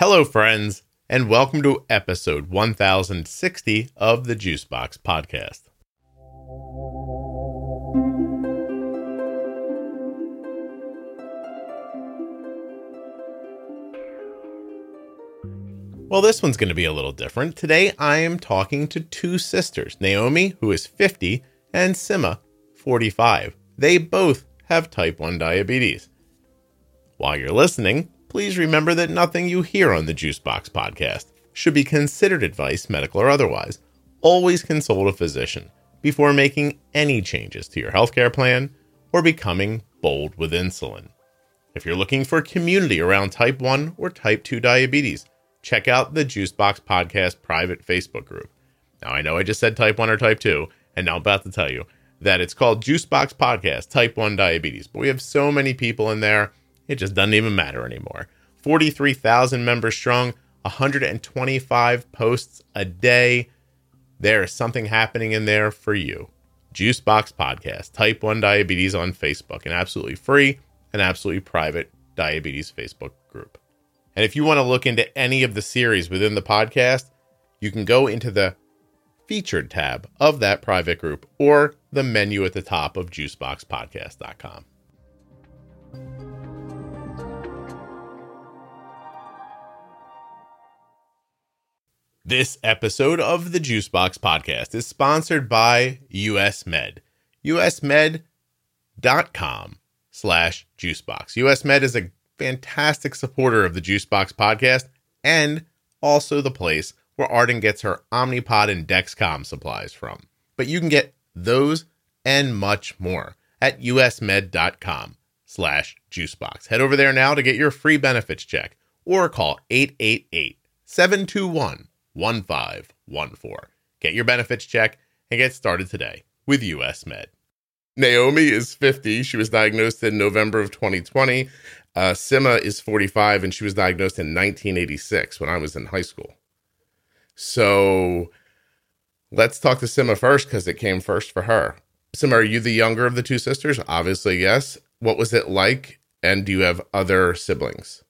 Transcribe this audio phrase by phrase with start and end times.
[0.00, 5.62] Hello, friends, and welcome to episode 1060 of the Juicebox Podcast.
[16.08, 17.56] Well, this one's going to be a little different.
[17.56, 21.42] Today, I am talking to two sisters Naomi, who is 50,
[21.74, 22.38] and Sima,
[22.76, 23.56] 45.
[23.76, 26.08] They both have type 1 diabetes.
[27.16, 31.84] While you're listening, please remember that nothing you hear on the Juicebox podcast should be
[31.84, 33.80] considered advice, medical or otherwise.
[34.20, 35.70] Always consult a physician
[36.02, 38.74] before making any changes to your healthcare plan
[39.12, 41.08] or becoming bold with insulin.
[41.74, 45.26] If you're looking for community around type 1 or type 2 diabetes,
[45.62, 48.50] check out the Juicebox Podcast private Facebook group.
[49.02, 50.66] Now, I know I just said type 1 or type 2,
[50.96, 51.84] and now I'm about to tell you
[52.20, 54.88] that it's called Juicebox Podcast Type 1 Diabetes.
[54.88, 56.52] But we have so many people in there,
[56.88, 58.28] it just doesn't even matter anymore.
[58.56, 63.48] 43,000 members strong, 125 posts a day.
[64.18, 66.28] There is something happening in there for you.
[66.74, 70.58] Juicebox Podcast, Type 1 Diabetes on Facebook, an absolutely free
[70.92, 73.58] and absolutely private diabetes Facebook group.
[74.16, 77.10] And if you want to look into any of the series within the podcast,
[77.60, 78.56] you can go into the
[79.26, 84.64] featured tab of that private group or the menu at the top of juiceboxpodcast.com.
[92.28, 97.00] This episode of the Juicebox Podcast is sponsored by US Med.
[97.42, 98.20] usmed.com
[100.10, 101.36] slash juicebox.
[101.36, 104.90] US Med is a fantastic supporter of the Juicebox Podcast
[105.24, 105.64] and
[106.02, 110.18] also the place where Arden gets her Omnipod and Dexcom supplies from.
[110.58, 111.86] But you can get those
[112.26, 116.66] and much more at usmed.com slash juicebox.
[116.66, 121.87] Head over there now to get your free benefits check or call 888 721
[122.18, 123.56] 1514.
[124.00, 124.98] Get your benefits check
[125.30, 127.28] and get started today with US Med.
[127.96, 129.22] Naomi is 50.
[129.22, 131.48] She was diagnosed in November of 2020.
[131.96, 136.02] Uh, Sima is 45 and she was diagnosed in 1986 when I was in high
[136.02, 136.34] school.
[137.34, 138.30] So
[139.32, 141.76] let's talk to Sima first because it came first for her.
[142.16, 143.80] Sima, are you the younger of the two sisters?
[143.88, 144.78] Obviously, yes.
[145.00, 146.00] What was it like?
[146.22, 148.02] And do you have other siblings?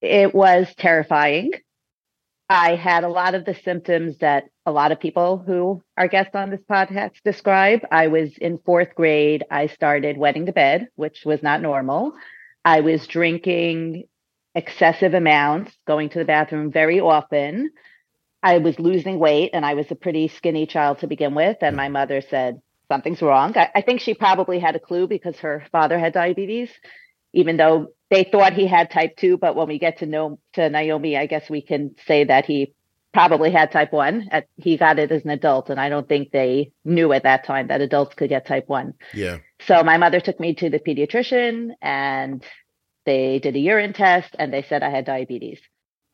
[0.00, 1.52] It was terrifying.
[2.52, 6.34] I had a lot of the symptoms that a lot of people who are guests
[6.34, 7.80] on this podcast describe.
[7.90, 9.42] I was in fourth grade.
[9.50, 12.12] I started wetting the bed, which was not normal.
[12.62, 14.04] I was drinking
[14.54, 17.70] excessive amounts, going to the bathroom very often.
[18.42, 21.56] I was losing weight and I was a pretty skinny child to begin with.
[21.62, 23.56] And my mother said, Something's wrong.
[23.56, 26.68] I, I think she probably had a clue because her father had diabetes,
[27.32, 30.68] even though they thought he had type 2 but when we get to know to
[30.68, 32.74] naomi i guess we can say that he
[33.12, 36.30] probably had type 1 at, he got it as an adult and i don't think
[36.30, 39.38] they knew at that time that adults could get type 1 Yeah.
[39.66, 42.44] so my mother took me to the pediatrician and
[43.04, 45.60] they did a urine test and they said i had diabetes.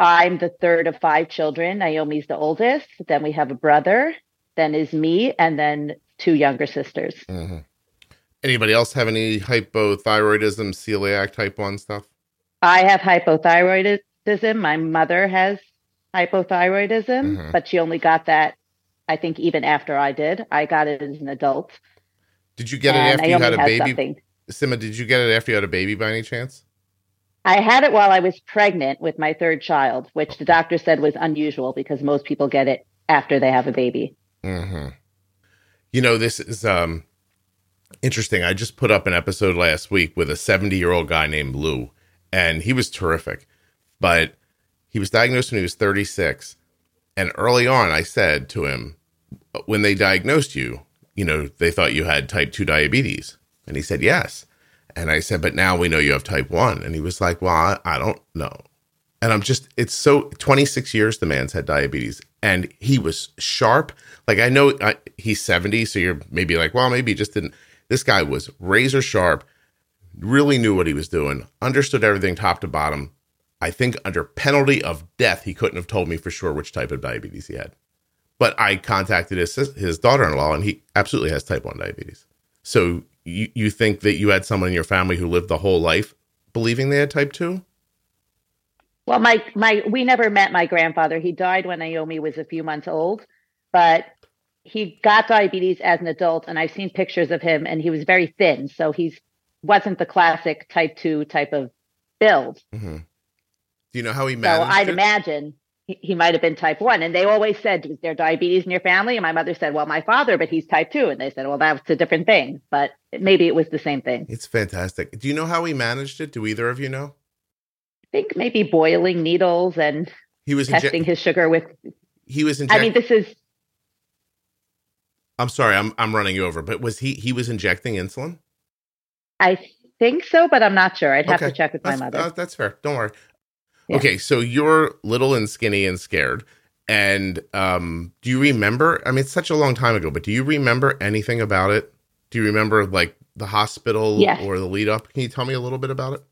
[0.00, 1.78] I'm the third of five children.
[1.78, 2.86] Naomi's the oldest.
[3.08, 4.14] Then we have a brother
[4.58, 7.14] then is me and then two younger sisters.
[7.30, 7.58] Mm-hmm.
[8.42, 12.04] Anybody else have any hypothyroidism, celiac type 1 stuff?
[12.62, 14.56] I have hypothyroidism.
[14.56, 15.58] My mother has
[16.14, 17.52] hypothyroidism, Mhm.
[17.52, 18.54] but she only got that,
[19.08, 20.44] I think, even after I did.
[20.50, 21.72] I got it as an adult.
[22.56, 23.78] Did you get it after you had a baby?
[23.90, 24.16] something.
[24.50, 26.64] Sima, did you get it after you had a baby by any chance?
[27.44, 31.00] I had it while I was pregnant with my third child, which the doctor said
[31.00, 34.16] was unusual because most people get it after they have a baby.
[34.44, 34.88] Mm-hmm.
[35.92, 37.04] You know, this is um
[38.02, 38.42] interesting.
[38.42, 41.54] I just put up an episode last week with a 70 year old guy named
[41.54, 41.90] Lou,
[42.32, 43.46] and he was terrific.
[44.00, 44.34] But
[44.88, 46.56] he was diagnosed when he was 36.
[47.16, 48.96] And early on, I said to him,
[49.66, 50.82] when they diagnosed you,
[51.14, 53.38] you know, they thought you had type 2 diabetes.
[53.66, 54.46] And he said, yes.
[54.94, 56.82] And I said, but now we know you have type 1.
[56.82, 58.56] And he was like, well, I, I don't know.
[59.20, 63.92] And I'm just, it's so 26 years the man's had diabetes and he was sharp.
[64.26, 67.54] Like I know uh, he's 70, so you're maybe like, well, maybe he just didn't.
[67.88, 69.44] This guy was razor sharp,
[70.18, 73.12] really knew what he was doing, understood everything top to bottom.
[73.60, 76.92] I think under penalty of death, he couldn't have told me for sure which type
[76.92, 77.74] of diabetes he had.
[78.38, 82.24] But I contacted his his daughter-in-law, and he absolutely has type one diabetes.
[82.62, 85.80] So you you think that you had someone in your family who lived the whole
[85.80, 86.14] life
[86.52, 87.62] believing they had type two?
[89.06, 91.18] Well, my my we never met my grandfather.
[91.18, 93.26] He died when Naomi was a few months old,
[93.72, 94.04] but
[94.70, 98.04] he got diabetes as an adult, and I've seen pictures of him, and he was
[98.04, 98.68] very thin.
[98.68, 99.18] So he's
[99.62, 101.70] wasn't the classic type two type of
[102.20, 102.62] build.
[102.74, 102.96] Mm-hmm.
[102.98, 104.92] Do you know how he So managed I'd it?
[104.92, 105.54] imagine
[105.86, 107.02] he, he might have been type one.
[107.02, 109.86] And they always said, "Is there diabetes in your family?" And my mother said, "Well,
[109.86, 111.08] my father, but he's type two.
[111.08, 114.26] And they said, "Well, that's a different thing." But maybe it was the same thing.
[114.28, 115.18] it's fantastic.
[115.18, 116.32] Do you know how he managed it?
[116.32, 117.14] Do either of you know?
[118.04, 120.10] I think maybe boiling needles and
[120.46, 121.64] He was testing inje- his sugar with.
[122.26, 123.26] he was I mean, this is
[125.38, 128.38] I'm sorry, I'm I'm running you over, but was he he was injecting insulin?
[129.40, 129.58] I
[129.98, 131.14] think so, but I'm not sure.
[131.14, 131.50] I'd have Okay.
[131.50, 132.18] to check with my mother.
[132.18, 132.78] uh, that's fair.
[132.82, 133.10] Don't worry.
[133.88, 133.96] Yeah.
[133.96, 136.44] Okay, so you're little and skinny and scared.
[136.88, 139.00] And um, do you remember?
[139.06, 141.92] I mean, it's such a long time ago, but do you remember anything about it?
[142.30, 144.40] Do you remember like the hospital Yes.
[144.42, 145.12] or the lead up?
[145.12, 146.22] Can you tell me a little bit about it?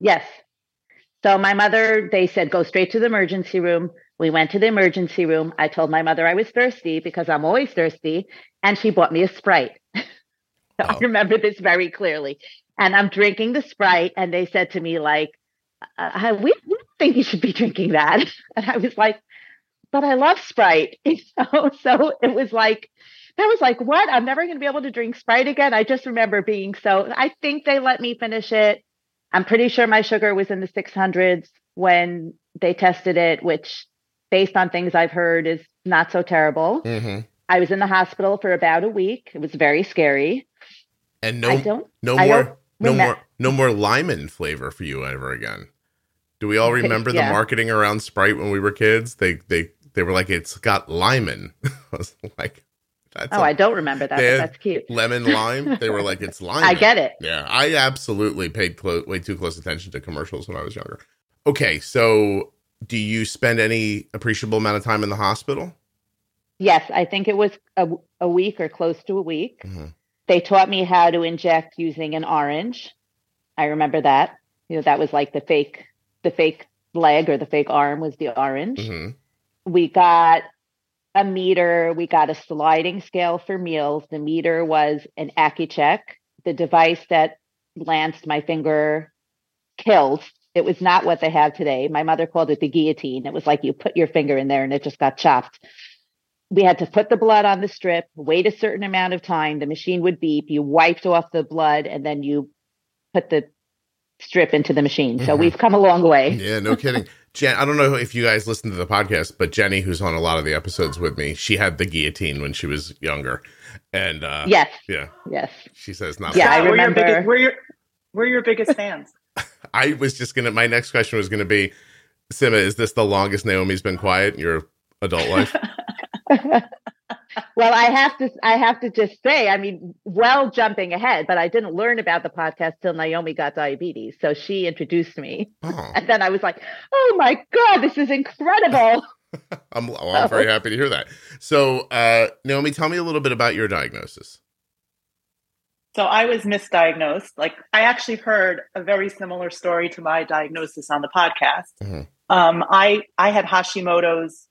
[0.00, 0.24] Yes.
[1.24, 3.90] So my mother, they said, go straight to the emergency room.
[4.18, 5.52] We went to the emergency room.
[5.58, 8.26] I told my mother I was thirsty because I'm always thirsty,
[8.62, 9.78] and she bought me a Sprite.
[9.96, 10.02] so
[10.80, 12.38] I remember this very clearly.
[12.78, 15.30] And I'm drinking the Sprite, and they said to me, like,
[15.98, 18.26] uh, we, we don't think you should be drinking that.
[18.56, 19.20] And I was like,
[19.92, 20.98] but I love Sprite.
[21.04, 21.70] You know?
[21.80, 22.88] So it was like,
[23.36, 24.08] that was like, what?
[24.10, 25.74] I'm never going to be able to drink Sprite again.
[25.74, 28.82] I just remember being so, I think they let me finish it.
[29.32, 33.86] I'm pretty sure my sugar was in the 600s when they tested it, which,
[34.30, 36.82] based on things I've heard, is not so terrible.
[36.82, 37.20] Mm-hmm.
[37.48, 39.30] I was in the hospital for about a week.
[39.34, 40.46] It was very scary.
[41.22, 41.86] And I no, don't.
[42.02, 45.68] no I more, no more, no more lemon flavor for you ever again.
[46.38, 47.32] Do we all remember the yeah.
[47.32, 49.16] marketing around Sprite when we were kids?
[49.16, 51.54] They they they were like, it's got lemon.
[51.64, 52.64] I was like,
[53.14, 54.18] that's Oh, I don't remember that.
[54.18, 54.88] That's cute.
[54.90, 55.78] lemon lime.
[55.80, 56.64] They were like, it's lime.
[56.64, 57.14] I get it.
[57.20, 61.00] Yeah, I absolutely paid clo- way too close attention to commercials when I was younger.
[61.46, 62.52] Okay, so
[62.84, 65.74] do you spend any appreciable amount of time in the hospital?
[66.58, 67.88] Yes, I think it was a,
[68.20, 69.60] a week or close to a week.
[69.64, 69.92] Mhm.
[70.26, 72.90] They taught me how to inject using an orange.
[73.56, 74.36] I remember that.
[74.68, 75.84] You know, that was like the fake,
[76.22, 78.86] the fake leg or the fake arm was the orange.
[78.86, 79.10] hmm
[79.64, 80.42] We got
[81.14, 81.92] a meter.
[81.96, 84.04] We got a sliding scale for meals.
[84.10, 86.00] The meter was an Accu-Chek,
[86.44, 87.38] the device that
[87.76, 89.12] lanced my finger
[89.78, 90.22] killed.
[90.56, 91.86] It was not what they have today.
[91.88, 93.26] My mother called it the guillotine.
[93.26, 95.60] It was like you put your finger in there and it just got chopped.
[96.48, 99.58] We had to put the blood on the strip, wait a certain amount of time.
[99.58, 100.46] The machine would beep.
[100.48, 102.48] You wiped off the blood and then you
[103.12, 103.44] put the
[104.20, 105.18] strip into the machine.
[105.18, 105.40] So Mhm.
[105.40, 106.30] we've come a long way.
[106.30, 107.06] Yeah, no kidding.
[107.34, 110.14] Jen, I don't know if you guys listen to the podcast, but Jenny, who's on
[110.14, 113.42] a lot of the episodes with me, she had the guillotine when she was younger,
[113.92, 115.50] and uh, Yes, yeah, yes.
[115.74, 116.34] she says not.
[116.34, 117.52] Yeah, I Scott, we're Your biggest, we're your
[118.14, 119.12] we're your biggest fans.
[119.74, 120.50] I was just gonna.
[120.50, 121.72] My next question was gonna be,
[122.32, 124.68] Sima, is this the longest Naomi's been quiet in your
[125.02, 125.54] adult life?
[127.56, 131.38] well, I have to I have to just say, I mean, well jumping ahead, but
[131.38, 134.16] I didn't learn about the podcast till Naomi got diabetes.
[134.20, 135.50] So she introduced me.
[135.62, 136.60] Oh, And then I was like,
[136.92, 139.04] oh my God, this is incredible.
[139.72, 141.08] I'm, well, I'm very happy to hear that.
[141.40, 144.38] So, uh, Naomi, tell me a little bit about your diagnosis.
[145.96, 147.30] So I was misdiagnosed.
[147.38, 151.72] Like I actually heard a very similar story to my diagnosis on the podcast.
[151.82, 152.06] Mhm.
[152.28, 154.46] Um, I I had Hashimoto's.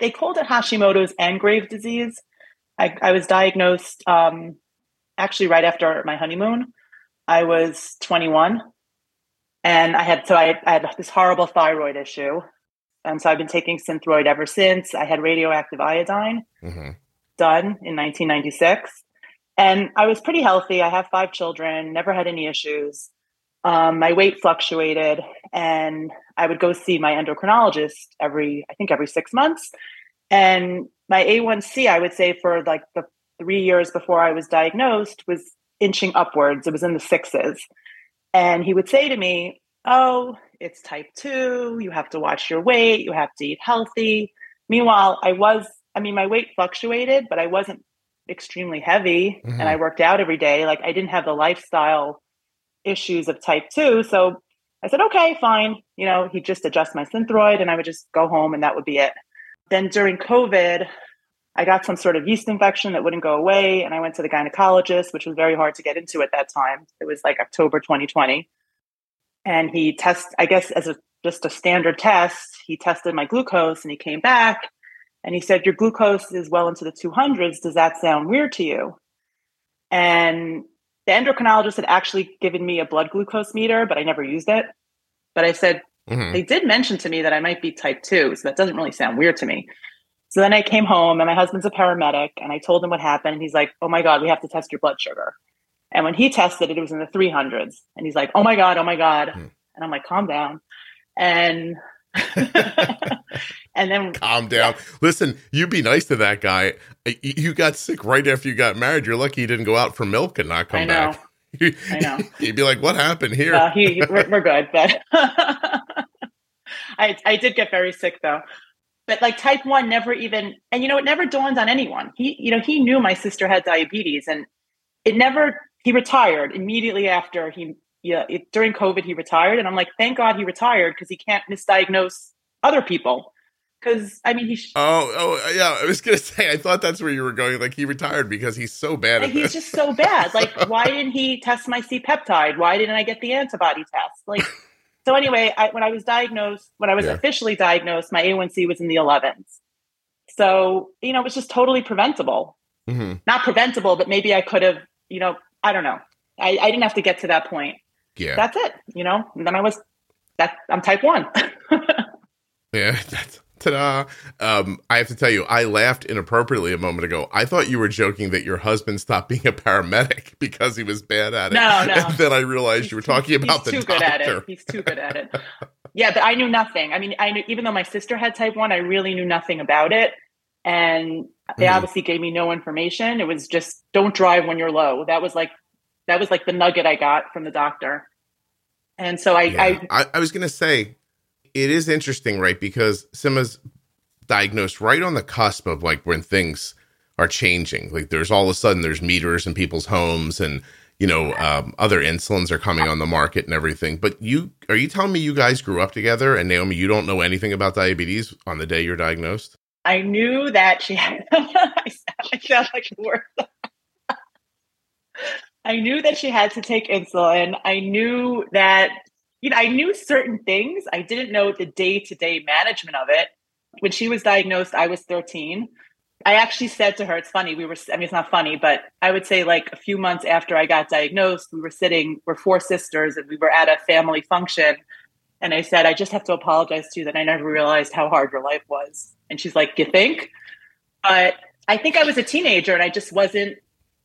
[0.00, 2.18] They called it Hashimoto's and Graves' disease.
[2.78, 4.56] I, I was diagnosed um,
[5.18, 6.72] actually right after my honeymoon.
[7.28, 8.62] I was 21,
[9.64, 12.40] and I had so I, I had this horrible thyroid issue,
[13.04, 14.94] and so I've been taking Synthroid ever since.
[14.94, 16.92] I had radioactive iodine hmm
[17.36, 19.04] done in 1996.
[19.56, 20.82] And I was pretty healthy.
[20.82, 23.10] I have five children, never had any issues.
[23.64, 25.20] Um, my weight fluctuated,
[25.52, 29.72] and I would go see my endocrinologist every, I think, every six months.
[30.30, 33.04] And my A1C, I would say, for like the
[33.40, 35.42] three years before I was diagnosed, was
[35.80, 36.66] inching upwards.
[36.66, 37.60] It was in the sixes.
[38.32, 41.78] And he would say to me, Oh, it's type two.
[41.80, 43.00] You have to watch your weight.
[43.00, 44.32] You have to eat healthy.
[44.68, 47.84] Meanwhile, I was, I mean, my weight fluctuated, but I wasn't
[48.28, 49.60] extremely heavy Mhm.
[49.60, 50.66] and I worked out every day.
[50.66, 52.22] Like I didn't have the lifestyle
[52.84, 54.02] issues of type two.
[54.02, 54.42] So
[54.82, 55.76] I said, okay, fine.
[55.96, 58.74] You know, he'd just adjust my synthroid and I would just go home and that
[58.74, 59.12] would be it.
[59.70, 60.86] Then during COVID,
[61.56, 63.82] I got some sort of yeast infection that wouldn't go away.
[63.82, 66.48] And I went to the gynecologist, which was very hard to get into at that
[66.52, 66.86] time.
[67.00, 68.48] It was like October 2020.
[69.44, 73.82] And he test, I guess, as a just a standard test, he tested my glucose
[73.82, 74.68] and he came back
[75.26, 77.60] and he said, Your glucose is well into the 200s.
[77.60, 78.96] Does that sound weird to you?
[79.90, 80.64] And
[81.06, 84.64] the endocrinologist had actually given me a blood glucose meter, but I never used it.
[85.34, 88.36] But I said, hmm they did mention to me that I might be type 2,
[88.36, 89.68] so that doesn't really sound weird to me.
[90.28, 93.00] So then I came home and my husband's a paramedic and I told him what
[93.00, 93.34] happened.
[93.34, 95.34] And he's like, Oh my God, we have to test your blood sugar.
[95.92, 97.76] And when he tested it, it was in the 300s.
[97.96, 99.30] And he's like, Oh my God, oh my God.
[99.30, 99.46] Hmm.
[99.74, 100.60] And I'm like, Calm down.
[101.16, 101.76] And
[103.76, 104.74] and then calm down.
[105.00, 106.74] Listen, you be nice to that guy.
[107.22, 109.06] You got sick right after you got married.
[109.06, 111.12] You're lucky you didn't go out for milk and not come I know.
[111.12, 111.22] back.
[111.90, 112.18] I know.
[112.38, 115.00] He'd be like, "What happened here?" Uh, he, we're, we're good, but
[116.98, 118.40] I I did get very sick though.
[119.06, 122.12] But like type one never even, and you know, it never dawned on anyone.
[122.16, 124.46] He, you know, he knew my sister had diabetes, and
[125.04, 125.60] it never.
[125.84, 130.16] He retired immediately after he, yeah, it, during COVID he retired, and I'm like, thank
[130.16, 132.32] God he retired because he can't misdiagnose
[132.64, 133.32] other people.
[133.86, 134.56] Because I mean, he.
[134.56, 135.78] Sh- Oh, oh, yeah.
[135.80, 136.50] I was gonna say.
[136.50, 137.60] I thought that's where you were going.
[137.60, 140.34] Like he retired because he's so bad like, he's just so bad.
[140.34, 142.58] Like, why didn't he test my C peptide?
[142.58, 144.22] Why didn't I get the antibody test?
[144.26, 144.42] Like,
[145.04, 147.12] so anyway, I, when I was diagnosed, when I was Yeah.
[147.12, 149.44] officially diagnosed, my A1C was in the 11s.
[150.36, 152.56] So, you know, it was just totally preventable.
[152.90, 153.20] Mhm.
[153.26, 154.78] Not preventable, but maybe I could have,
[155.08, 155.98] you know, I don't know.
[156.40, 157.76] I, I didn't have to get to that point.
[158.16, 159.24] Yeah, That's it, you know?
[159.36, 159.80] And then I was,
[160.38, 161.26] that I'm type one.
[162.72, 162.96] yeah.
[163.10, 163.40] That's,
[163.70, 164.04] ta-da!
[164.60, 167.28] Um, I have to tell you, I laughed inappropriately a moment ago.
[167.32, 171.02] I thought you were joking that your husband stopped being a paramedic because he was
[171.02, 171.54] bad at it.
[171.54, 171.94] No, no.
[172.08, 173.92] And then I realized you were talking about He's the too doctor.
[173.94, 174.44] good at it.
[174.46, 175.34] He's too good at it.
[175.94, 176.92] Yeah, but I knew nothing.
[176.92, 179.60] I mean, I knew even though my sister had type one, I really knew nothing
[179.60, 180.12] about it.
[180.64, 181.26] And
[181.58, 181.74] they Mhm.
[181.76, 183.20] obviously gave me no information.
[183.20, 185.04] It was just don't drive when you're low.
[185.06, 185.50] That was like
[186.08, 188.06] that was like the nugget I got from the doctor.
[188.98, 189.62] And so I, Yeah.
[189.62, 190.96] I I, I was going to say,
[191.62, 192.58] it is interesting, right?
[192.60, 193.58] Because Sima's
[194.26, 196.74] diagnosed right on the cusp of like when things
[197.18, 197.90] are changing.
[197.92, 200.62] Like there's all of a sudden there's meters in people's homes and,
[200.98, 203.96] you know, um, other insulins are coming on the market and everything.
[203.96, 207.06] But you, are you telling me you guys grew up together and Naomi, you don't
[207.06, 209.56] know anything about diabetes on the day you're diagnosed?
[209.84, 211.24] I knew that she had.
[211.32, 213.50] I sound- like the worst.
[215.64, 217.58] I knew that she had to take insulin.
[217.64, 218.90] I knew that,
[219.46, 220.86] you know, I knew certain things.
[220.92, 223.28] I didn't know the day to day management of it.
[223.78, 225.68] When she was diagnosed, I was 13.
[226.24, 228.80] I actually said to her, it's funny, we were, I mean, it's not funny, but
[229.00, 232.34] I would say like a few months after I got diagnosed, we were sitting, we're
[232.34, 234.78] four sisters, and we were at a family function.
[235.40, 238.08] And I said, I just have to apologize to you that I never realized how
[238.08, 239.14] hard your life was.
[239.30, 240.32] And she's like, You think?
[241.04, 241.36] But
[241.68, 243.58] I think I was a teenager and I just wasn't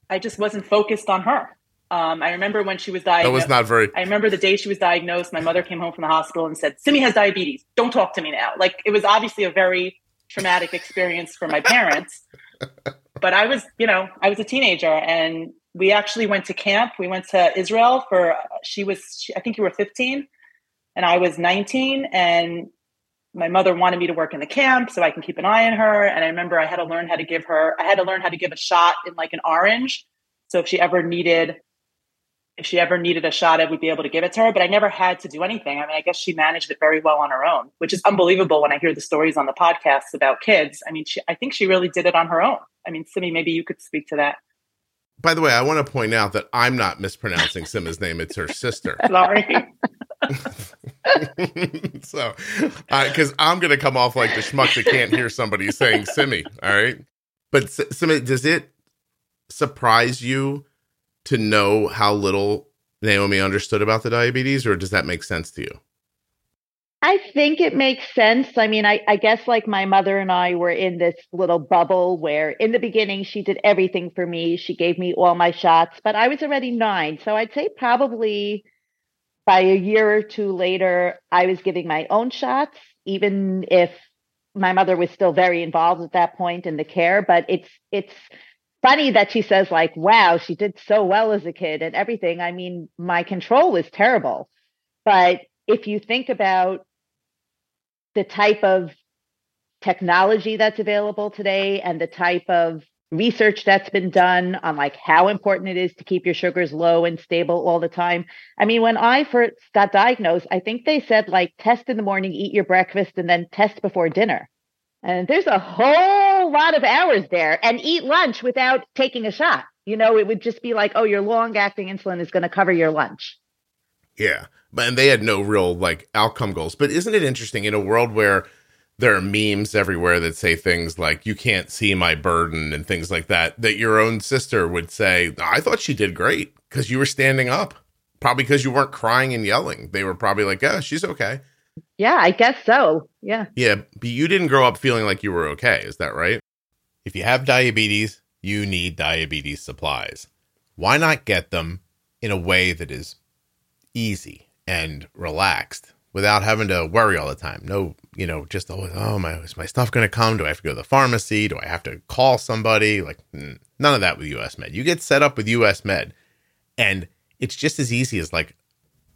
[0.08, 1.58] I just wasn't focused on her.
[1.92, 3.26] Um, I remember when she was diagnosed.
[3.26, 5.92] That was not very, I remember the day she was diagnosed, my mother came home
[5.92, 7.66] from the hospital and said, Simi has diabetes.
[7.76, 8.54] Don't talk to me now.
[8.58, 12.26] Like it was obviously a very traumatic experience for my parents.
[13.20, 16.94] but I was, you know, I was a teenager and we actually went to camp.
[16.98, 20.26] We went to Israel for, she was, she, I think you were 15
[20.96, 22.68] and I was 19 and
[23.34, 25.66] my mother wanted me to work in the camp so I can keep an eye
[25.66, 26.06] on her.
[26.06, 28.22] And I remember I had to learn how to give her, I had to learn
[28.22, 30.06] how to give a shot in like an orange.
[30.48, 31.58] So if she ever needed,
[32.58, 34.54] if she ever needed a shot, I would be able to give it to her.
[34.54, 35.80] But I never had to do anything.
[35.80, 38.62] I mean, I guess she managed it very well on her own, which is unbelievable
[38.62, 40.84] when I hear the stories on the podcasts about kids.
[40.88, 42.58] I mean, she, I think she really did it on her own.
[42.86, 44.38] I mean, Simi, maybe you could speak to that.
[45.22, 48.20] by the way, I want to point out that I'm not mispronouncing Sima's name.
[48.20, 48.98] It's her sister.
[49.08, 49.46] Sorry.
[52.04, 52.36] so,
[52.90, 56.06] uh, because I'm going to come off like the schmuck that can't hear somebody saying
[56.06, 56.44] Simi.
[56.62, 57.04] All right.
[57.52, 58.70] But Simi, does it
[59.50, 60.66] surprise you
[61.32, 62.68] to know how little
[63.02, 65.80] Naomi understood about the diabetes, or does that make sense to you?
[67.02, 68.58] I think it makes sense.
[68.58, 72.20] I mean, I, I guess like my mother and I were in this little bubble
[72.20, 74.58] where in the beginning she did everything for me.
[74.58, 77.18] She gave me all my shots, but I was already nine.
[77.24, 78.66] So I'd say probably
[79.48, 83.90] by a year or two later, I was giving my own shots, even if
[84.54, 87.24] my mother was still very involved at that point in the care.
[87.24, 88.14] But it's it's
[88.82, 92.40] funny that she says, like, wow, she did so well as a kid and everything.
[92.40, 94.50] I mean, my control was terrible.
[95.06, 96.86] But if you think about
[98.16, 98.92] the type of
[99.82, 105.28] technology that's available today and the type of research that's been done on like how
[105.28, 108.26] important it is to keep your sugars low and stable all the time.
[108.58, 112.04] I mean, when I first got diagnosed, I think they said like test in the
[112.04, 114.50] morning, eat your breakfast, and then test before dinner.
[115.04, 119.66] And there's a whole lot of hours there and eat lunch without taking a shot.
[119.86, 122.50] You know, it would just be like, oh, your long acting insulin is going to
[122.50, 123.40] cover your lunch.
[124.18, 124.46] Yeah.
[124.72, 126.76] But and they had no real like outcome goals.
[126.76, 128.46] But isn't it interesting in a world where
[129.00, 133.10] there are memes everywhere that say things like you can't see my burden and things
[133.10, 137.00] like that that your own sister would say, "I thought she did great cuz you
[137.00, 137.74] were standing up."
[138.20, 139.90] Probably because you weren't crying and yelling.
[139.92, 141.42] They were probably like, "Yeah, she's okay."
[142.02, 143.08] Yeah, I guess so.
[143.22, 143.46] Yeah.
[143.56, 146.40] Yeah, but you didn't grow up feeling like you were okay, is that right?
[147.06, 150.26] If you have diabetes, you need diabetes supplies.
[150.76, 151.82] Why not get them
[152.20, 153.18] in a way that is
[153.94, 157.62] easy and relaxed without having to worry all the time.
[157.66, 160.38] No, you know, just always, oh, my, is my stuff going to come?
[160.38, 161.48] Do I have to go to the pharmacy?
[161.48, 163.04] Do I have to call somebody?
[163.04, 163.60] Like, none
[163.94, 164.74] of that with US Med.
[164.74, 166.16] You get set up with US Med,
[166.80, 167.08] and
[167.40, 168.56] it's just as easy as like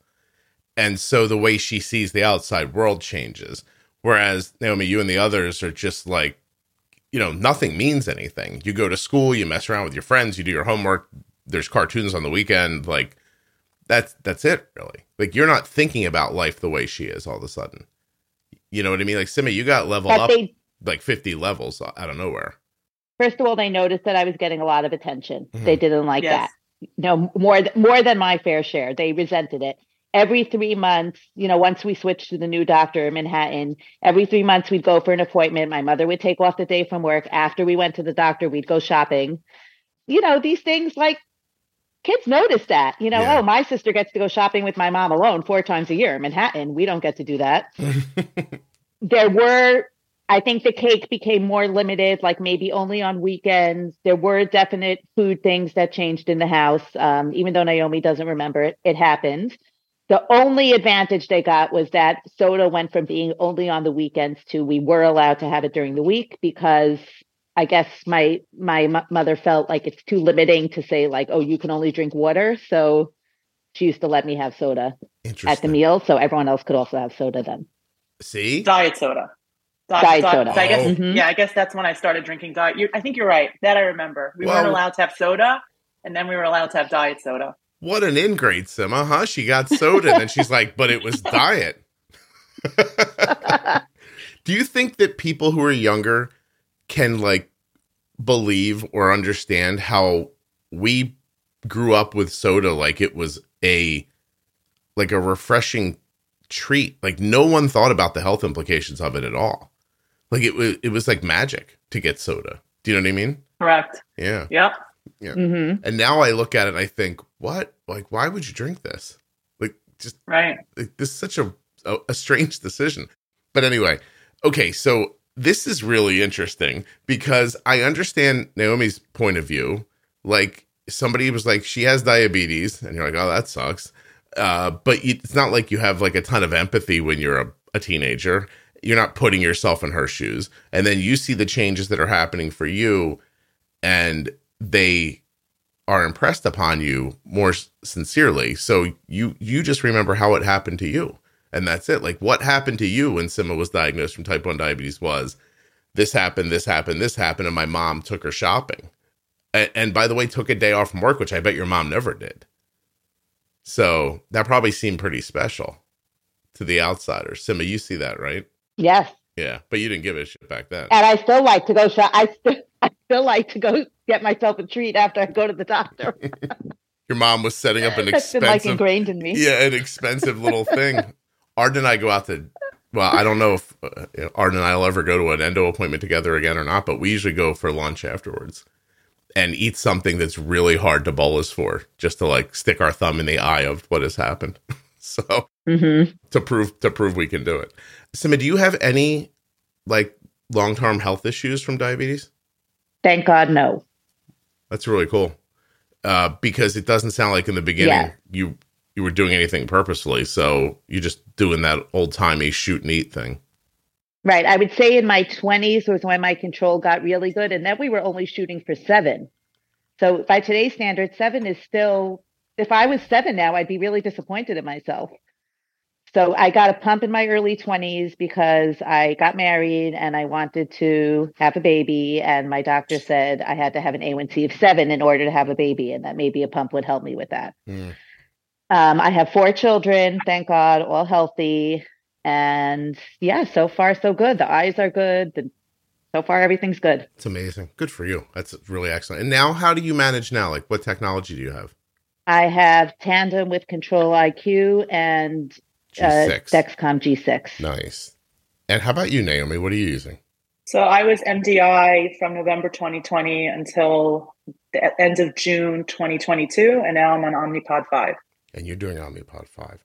[0.74, 3.62] And so the way she sees the outside world changes.
[4.04, 6.38] Whereas Naomi, you and the others are just like,
[7.10, 8.60] you know, nothing means anything.
[8.62, 11.08] You go to school, you mess around with your friends, you do your homework,
[11.46, 13.16] there's cartoons on the weekend, like
[13.88, 15.06] that's that's it really.
[15.18, 17.86] Like you're not thinking about life the way she is all of a sudden.
[18.70, 19.16] You know what I mean?
[19.16, 22.56] Like Simma, you got level But up they like 50 levels out of nowhere.
[23.18, 25.48] first of all, they noticed that I was getting a lot of attention.
[25.54, 25.64] Mhm.
[25.64, 26.50] They didn't like yes.
[26.82, 26.88] that.
[26.98, 28.92] No, more th- more than my fair share.
[28.94, 29.78] They resented it.
[30.14, 34.26] Every three months, you know, once we switched to the new doctor in Manhattan, every
[34.26, 35.70] three months we'd go for an appointment.
[35.70, 37.26] My mother would take off the day from work.
[37.32, 39.42] After we went to the doctor, we'd go shopping.
[40.06, 41.18] You know, these things like
[42.04, 42.94] kids notice that.
[43.00, 43.38] You know, Yeah.
[43.38, 46.14] oh, my sister gets to go shopping with my mom alone four times a year
[46.14, 46.74] in Manhattan.
[46.74, 47.74] We don't get to do that.
[49.02, 49.86] there were
[50.28, 53.94] I think the cake became more limited, like maybe only on weekends.
[54.04, 56.84] There were definite food things that changed in the house.
[56.94, 59.56] Um, even though Naomi doesn't remember it, it happened.
[60.08, 64.38] The only advantage they got was that soda went from being only on the weekends
[64.50, 66.98] to we were allowed to have it during the week because
[67.56, 71.40] I guess my my m- mother felt like it's too limiting to say like, oh,
[71.40, 72.58] you can only drink water.
[72.68, 73.12] So
[73.74, 76.98] she used to let me have soda at the meal, so everyone else could also
[76.98, 77.66] have soda then.
[78.20, 78.62] See?
[78.62, 79.30] diet soda.
[79.88, 80.50] Di- Diet di- soda.
[80.60, 80.94] I guess, Oh.
[80.94, 81.16] Mhm.
[81.16, 82.78] Yeah, I guess that's when I started drinking diet.
[82.78, 83.50] You, I think you're right.
[83.62, 84.34] That I remember.
[84.38, 85.62] We weren't allowed to have soda,
[86.04, 87.54] and then we were allowed to have diet soda.
[87.84, 89.26] What an ingrate, Simma, huh?
[89.26, 91.84] She got soda and then she's like, but it was diet.
[94.44, 96.30] Do you think that people who are younger
[96.88, 97.50] can like
[98.22, 100.30] believe or understand how
[100.70, 101.14] we
[101.68, 104.06] grew up with soda like it was a
[104.96, 105.98] like a refreshing
[106.48, 106.96] treat?
[107.02, 109.72] Like no one thought about the health implications of it at all.
[110.30, 112.62] Like it was it was like magic to get soda.
[112.82, 113.42] Do you know what I mean?
[113.60, 114.02] Correct.
[114.16, 114.46] Yeah.
[114.48, 114.72] Yep.
[115.34, 117.73] hmm And now I look at it and I think, what?
[117.88, 119.18] Like, why would you drink this?
[119.60, 120.58] Like, just Right.
[120.76, 123.08] like, this is such a, a a strange decision.
[123.52, 123.98] But anyway,
[124.44, 129.84] okay, so this is really interesting because I understand Naomi's point of view.
[130.24, 133.92] Like, somebody was like, she has diabetes, and you're like, oh, that sucks.
[134.36, 137.40] Uh, but you, it's not like you have like a ton of empathy when you're
[137.40, 138.48] a, a teenager.
[138.82, 142.06] You're not putting yourself in her shoes, and then you see the changes that are
[142.06, 143.18] happening for you,
[143.82, 145.22] and they
[145.86, 148.54] are impressed upon you more sincerely.
[148.54, 151.18] So you you just remember how it happened to you,
[151.52, 152.02] and that's it.
[152.02, 155.36] Like what happened to you when Simma was diagnosed from type one diabetes was
[155.94, 158.90] this happened, this happened, this happened, and my mom took her shopping,
[159.52, 161.66] and, and by the way, took a day off from work, which I bet your
[161.66, 162.46] mom never did.
[163.62, 165.78] So that probably seemed pretty special
[166.54, 167.32] to the outsider.
[167.32, 168.46] Simma, you see that, right?
[168.76, 169.10] Yes.
[169.36, 170.86] Yeah, but you didn't give a shit back then.
[170.90, 172.10] And I still like to go shop.
[172.14, 175.52] I still, I still like to go get myself a treat after I go to
[175.52, 176.16] the doctor.
[177.08, 179.34] Your mom was setting up an That's been like ingrained in me.
[179.36, 181.14] yeah, an expensive little thing.
[181.56, 182.46] Arden and I go out to.
[182.92, 185.66] Well, I don't know if uh, Arden and I will ever go to an endo
[185.66, 188.64] appointment together again or not, but we usually go for lunch afterwards
[189.36, 193.18] and eat something that's really hard to bolus for, just to like stick our thumb
[193.20, 194.58] in the eye of what has happened.
[194.98, 197.72] so hmm to prove to prove we can do it.
[198.16, 199.30] Sima, do you have any
[199.86, 200.16] like
[200.52, 202.30] long term health issues from diabetes?
[203.02, 203.84] Thank God, no.
[204.74, 205.32] That's really cool.
[206.02, 208.12] Uh, because it doesn't sound like in the beginning Yeah.
[208.32, 208.58] you
[208.96, 210.24] you were doing anything purposefully.
[210.24, 213.38] So you're just doing that old timey shoot and eat thing.
[214.24, 214.44] Right.
[214.44, 217.52] I would say in my 20s was when my control got really good.
[217.52, 219.30] And then we were only shooting for seven.
[220.00, 222.24] So by today's standards, seven is still,
[222.58, 225.10] if I was seven now, I'd be really disappointed in myself.
[226.14, 230.26] So I got a pump in my early 20s because I got married and I
[230.26, 232.22] wanted to have a baby.
[232.22, 235.30] And my doctor said I had to have an A1C of seven in order to
[235.32, 237.54] have a baby, and that maybe a pump would help me with that.
[237.68, 237.94] Mm.
[238.70, 241.84] Um, I have four children, thank God, all healthy.
[242.24, 244.38] And yeah, so far, so good.
[244.38, 245.32] The eyes are good.
[245.34, 245.50] The,
[246.14, 247.08] so far, everything's good.
[247.16, 247.70] It's amazing.
[247.76, 248.26] Good for you.
[248.34, 249.22] That's really excellent.
[249.22, 250.48] And now, how do you manage now?
[250.48, 251.74] Like, what technology do you have?
[252.26, 255.52] I have Tandem with Control IQ and
[256.00, 256.50] uh, G6.
[256.50, 257.60] Dexcom G6.
[257.60, 258.16] Nice.
[258.68, 259.58] And how about you, Naomi?
[259.58, 260.18] What are you using?
[260.66, 264.34] So I was MDI from November 2020 until
[264.72, 268.14] the end of June 2022, and now I'm on Omnipod 5.
[268.54, 269.84] And you're doing Omnipod 5.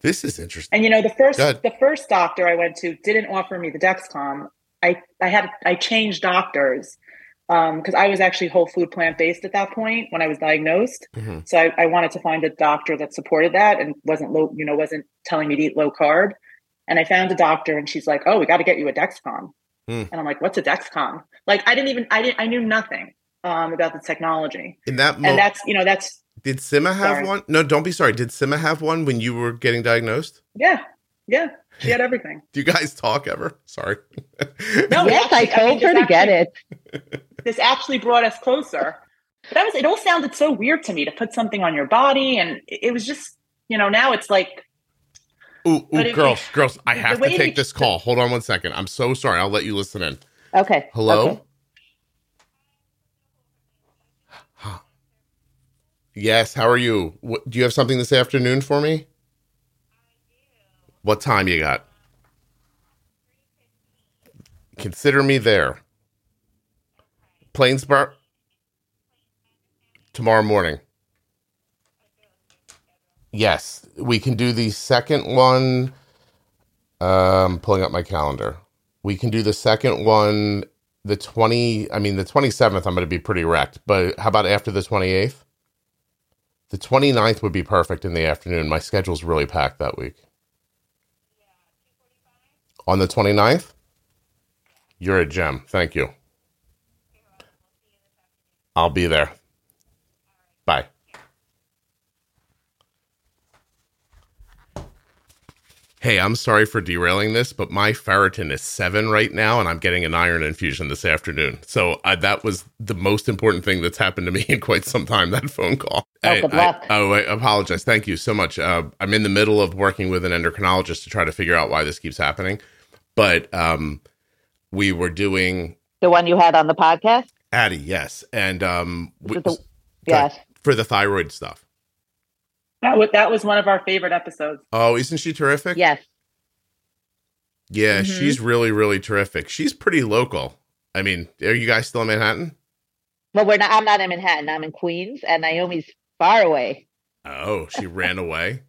[0.00, 0.76] This is interesting.
[0.76, 3.78] And you know, the first the first doctor I went to didn't offer me the
[3.78, 4.48] Dexcom.
[4.82, 6.98] I I had I changed doctors
[7.48, 11.06] because I was actually whole food plant based at that point when I was diagnosed.
[11.14, 11.46] Mhm.
[11.48, 14.64] So I, I wanted to find a doctor that supported that and wasn't low, you
[14.64, 16.30] know, wasn't telling me to eat low carb.
[16.88, 18.92] And I found a doctor, and she's like, "Oh, we got to get you a
[18.92, 19.50] Dexcom."
[19.88, 20.02] Hmm.
[20.10, 23.12] And I'm like, "What's a Dexcom?" Like I didn't even I didn't I knew nothing
[23.44, 27.26] um, about the technology, In that and that's you know that's did Sima have Sorry.
[27.26, 27.42] one?
[27.48, 28.12] No, don't be sorry.
[28.12, 30.42] Did Sima have one when you were getting diagnosed?
[30.54, 30.78] yeah
[31.28, 32.42] yeah she had everything.
[32.52, 33.58] Do you guys talk ever?
[33.64, 33.96] Sorry.
[34.90, 37.22] No, yes, I actually, I mean, told her this to get it.
[37.46, 38.96] this actually brought us closer.
[39.44, 41.86] But that was it all sounded so weird to me to put something on your
[41.86, 44.64] body and it it was just you know now it's like
[45.66, 47.98] Ooh, ooh, girls, you- girls, I have to take this call.
[47.98, 48.72] Hold on one second.
[48.74, 49.40] I'm so sorry.
[49.40, 50.18] I'll let you listen in.
[50.54, 50.88] Okay.
[50.92, 51.28] Hello?
[51.28, 51.40] Okay.
[56.14, 57.18] Yes, how are you?
[57.20, 59.06] What, do you have something this afternoon for me?
[61.02, 61.84] What time you got?
[64.78, 65.80] Consider me there.
[67.56, 68.12] Plainsboro?
[70.14, 70.80] Tomorrow morning.
[73.32, 75.92] Yes, we can do the second one.
[77.00, 78.58] Um, pulling up my calendar.
[79.02, 80.64] We can do the second one
[81.06, 84.44] the 20 i mean the 27th i'm going to be pretty wrecked but how about
[84.46, 85.44] after the 28th
[86.70, 90.16] the 29th would be perfect in the afternoon my schedule's really packed that week
[92.86, 93.72] on the 29th
[94.98, 96.10] you're a gem thank you
[98.76, 99.32] i'll be there
[100.64, 100.86] bye
[106.00, 109.78] Hey, I'm sorry for derailing this, but my ferritin is seven right now, and I'm
[109.78, 111.58] getting an iron infusion this afternoon.
[111.66, 115.04] So uh, that was the most important thing that's happened to me in quite some
[115.06, 115.30] time.
[115.30, 116.06] That phone call.
[116.22, 117.82] Oh, I- I- oh, I apologize.
[117.82, 118.58] Thank you so much.
[118.58, 121.70] Uh, I'm in the middle of working with an endocrinologist to try to figure out
[121.70, 122.60] why this keeps happening.
[123.16, 124.00] But um,
[124.70, 127.30] we were doing The one you had on the podcast?
[127.52, 129.58] Addie, yes, and um, we- the-
[130.06, 130.38] Yes.
[130.62, 131.64] for the thyroid stuff.
[132.82, 134.62] that was that was one of our favorite episodes.
[134.72, 135.76] Oh, isn't she terrific?
[135.76, 136.00] Yes.
[137.68, 138.18] Yeah, Mhm.
[138.18, 139.48] she's really, really terrific.
[139.48, 140.58] She's pretty local.
[140.94, 142.54] I mean, are you guys still in Manhattan?
[143.34, 143.72] Well, we're not.
[143.72, 144.48] I'm not in Manhattan.
[144.48, 146.86] I'm in Queens, and Naomi's far away.
[147.24, 148.62] Oh, she ran away.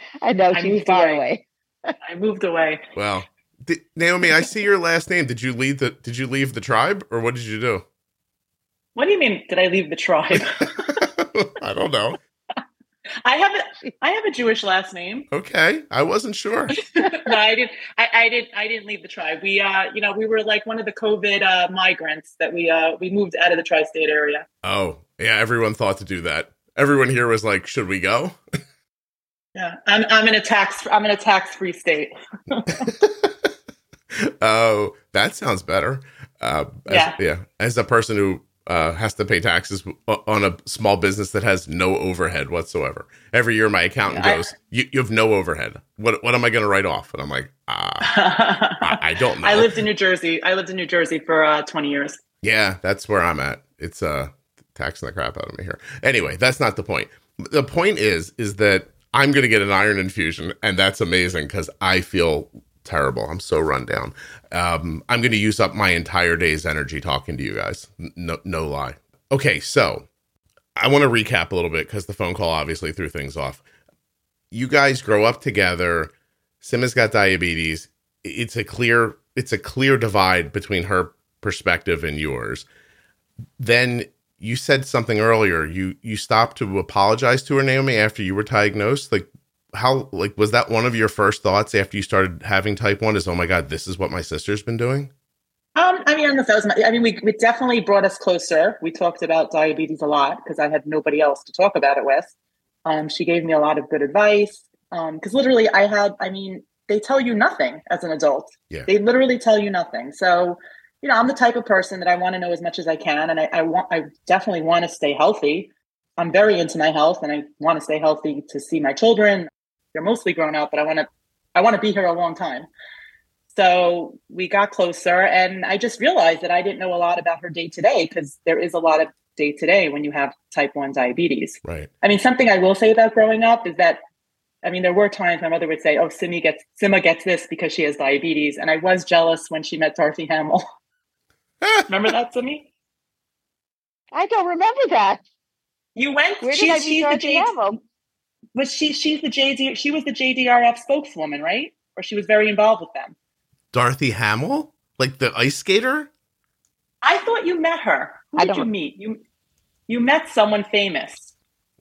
[0.22, 1.46] I know I she's far away.
[1.84, 1.96] away.
[2.08, 2.80] I moved away.
[2.96, 3.24] Well,
[3.62, 5.26] di- Naomi, I see your last name.
[5.26, 7.84] Did you leave the Did you leave the tribe, or what did you do?
[9.00, 9.44] What do you mean?
[9.48, 10.42] Did I leave the tribe?
[11.62, 12.18] I don't know.
[13.24, 15.24] I have a I have a Jewish last name.
[15.32, 16.66] Okay, I wasn't sure.
[16.94, 17.70] no, I didn't.
[17.96, 18.48] I, I didn't.
[18.54, 19.38] I didn't leave the tribe.
[19.42, 22.68] We, uh, you know, we were like one of the COVID uh, migrants that we
[22.68, 24.46] uh, we moved out of the tri-state area.
[24.62, 25.36] Oh, yeah.
[25.36, 26.50] Everyone thought to do that.
[26.76, 28.32] Everyone here was like, "Should we go?"
[29.54, 32.10] Yeah, I'm I'm in a tax I'm in a tax free state.
[34.42, 36.00] oh, that sounds better.
[36.42, 37.16] Uh, as, Yeah.
[37.18, 37.36] yeah.
[37.58, 41.66] As a person who uh, has to pay taxes on a small business that has
[41.66, 45.80] no overhead whatsoever, every year my accountant I- goes, you, "You have no overhead.
[45.96, 47.98] What What am I going to write off?" And I'm like, "Ah,
[48.80, 50.42] I, I don't know." I lived in New Jersey.
[50.42, 52.16] I lived in New Jersey for uh, 20 years.
[52.42, 53.62] Yeah, that's where I'm at.
[53.78, 54.28] It's uh
[54.74, 55.78] taxing the crap out of me here.
[56.02, 57.08] Anyway, that's not the point.
[57.50, 61.48] The point is is that I'm going to get an iron infusion and that's amazing
[61.48, 62.48] cuz I feel
[62.84, 63.24] terrible.
[63.24, 64.14] I'm so run down.
[64.52, 67.88] Um I'm going to use up my entire day's energy talking to you guys.
[68.16, 68.96] No no lie.
[69.32, 70.08] Okay, so
[70.76, 73.62] I want to recap a little bit cuz the phone call obviously threw things off.
[74.50, 76.10] You guys grow up together.
[76.60, 77.88] Simma's got diabetes.
[78.24, 82.66] It's a clear it's a clear divide between her perspective and yours.
[83.58, 84.04] Then
[84.38, 85.64] you said something earlier.
[85.64, 89.12] You you stopped to apologize to her, Naomi, after you were diagnosed.
[89.12, 89.28] Like
[89.74, 93.16] how like was that one of your first thoughts after you started having type one?
[93.16, 95.12] Is oh my god, this is what my sister's been doing?
[95.76, 97.80] Um, I mean, I don't know if that was my, I mean, we, it definitely
[97.80, 98.76] brought us closer.
[98.82, 102.04] We talked about diabetes a lot because I had nobody else to talk about it
[102.04, 102.26] with.
[102.84, 104.64] Um, she gave me a lot of good advice.
[104.90, 108.50] because um, literally I had, I mean, they tell you nothing as an adult.
[108.68, 108.82] Yeah.
[108.84, 110.12] They literally tell you nothing.
[110.12, 110.58] So,
[111.02, 112.88] you know, I'm the type of person that I want to know as much as
[112.88, 115.70] I can, and I, I want, I definitely want to stay healthy.
[116.18, 119.48] I'm very into my health, and I want to stay healthy to see my children.
[119.92, 121.08] They're mostly grown up, but I want to,
[121.54, 122.66] I want to be here a long time.
[123.56, 127.42] So we got closer, and I just realized that I didn't know a lot about
[127.42, 130.12] her day to day because there is a lot of day to day when you
[130.12, 131.58] have type 1 diabetes.
[131.64, 131.88] Right.
[132.02, 134.00] I mean, something I will say about growing up is that,
[134.64, 137.46] I mean, there were times my mother would say, Oh, Simi gets, Sima gets this
[137.48, 138.58] because she has diabetes.
[138.58, 140.62] And I was jealous when she met Dorothy Hamill.
[141.84, 142.72] remember that, Simi?
[144.12, 145.20] I don't remember that.
[145.94, 147.82] You went, Where did I meet Dorothy Hamill?
[148.54, 151.72] Was she, she's the JD, she was the JDRF spokeswoman, right?
[151.96, 153.16] Or she was very involved with them.
[153.72, 154.74] Dorothy Hamill?
[154.98, 156.10] Like the ice skater?
[157.02, 158.12] I thought you met her.
[158.32, 158.96] Who did you meet?
[158.98, 159.20] You
[159.86, 161.34] you met someone famous.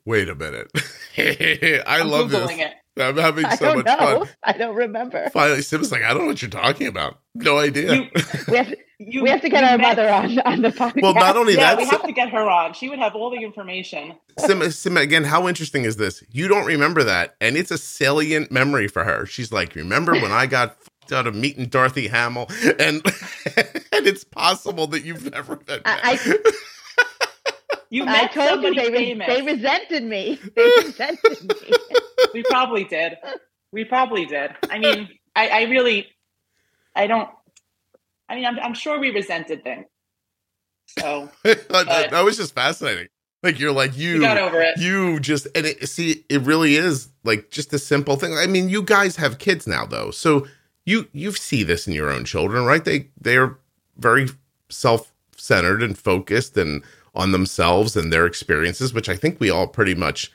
[0.05, 0.71] Wait a minute.
[1.17, 2.67] I I'm love Googling this.
[2.67, 2.73] It.
[2.99, 4.19] I'm having I so don't much know.
[4.25, 4.29] fun.
[4.43, 5.29] I don't remember.
[5.31, 7.19] Finally, Sim's like, I don't know what you're talking about.
[7.35, 7.93] No idea.
[7.95, 8.07] You,
[8.49, 11.01] We have to, you, we have to get our met- mother on on the podcast.
[11.01, 12.73] well, not only Yeah, that, we have to get her on.
[12.73, 14.13] She would have all the information.
[14.39, 16.23] Sim, Sim, again, how interesting is this?
[16.31, 19.25] You don't remember that, and it's a salient memory for her.
[19.25, 22.47] She's like, "Remember when I got fucked out of meeting Dorothy Hamill?"
[22.79, 23.01] And
[23.55, 25.81] and it's possible that you've never been.
[25.85, 26.37] I-
[27.89, 29.27] You I met told you somebody they, re- famous.
[29.27, 30.39] they resented me.
[30.55, 31.71] They resented me.
[32.33, 33.17] we probably did.
[33.71, 34.51] We probably did.
[34.69, 36.07] I mean, I, I really,
[36.95, 37.29] I don't.
[38.27, 39.85] I mean, I'm, I'm sure we resented things.
[40.99, 43.07] So that, that- that was just fascinating.
[43.41, 44.77] Like you're like we you, got over it.
[44.79, 48.33] you just and it, see, it really is like just a simple thing.
[48.37, 50.45] I mean, you guys have kids now, though, so
[50.85, 52.83] you you see this in your own children, right?
[52.83, 53.57] They they are
[53.97, 54.27] very
[54.67, 56.83] self centered and focused and
[57.15, 60.31] on themselves and their experiences, which I think we all pretty much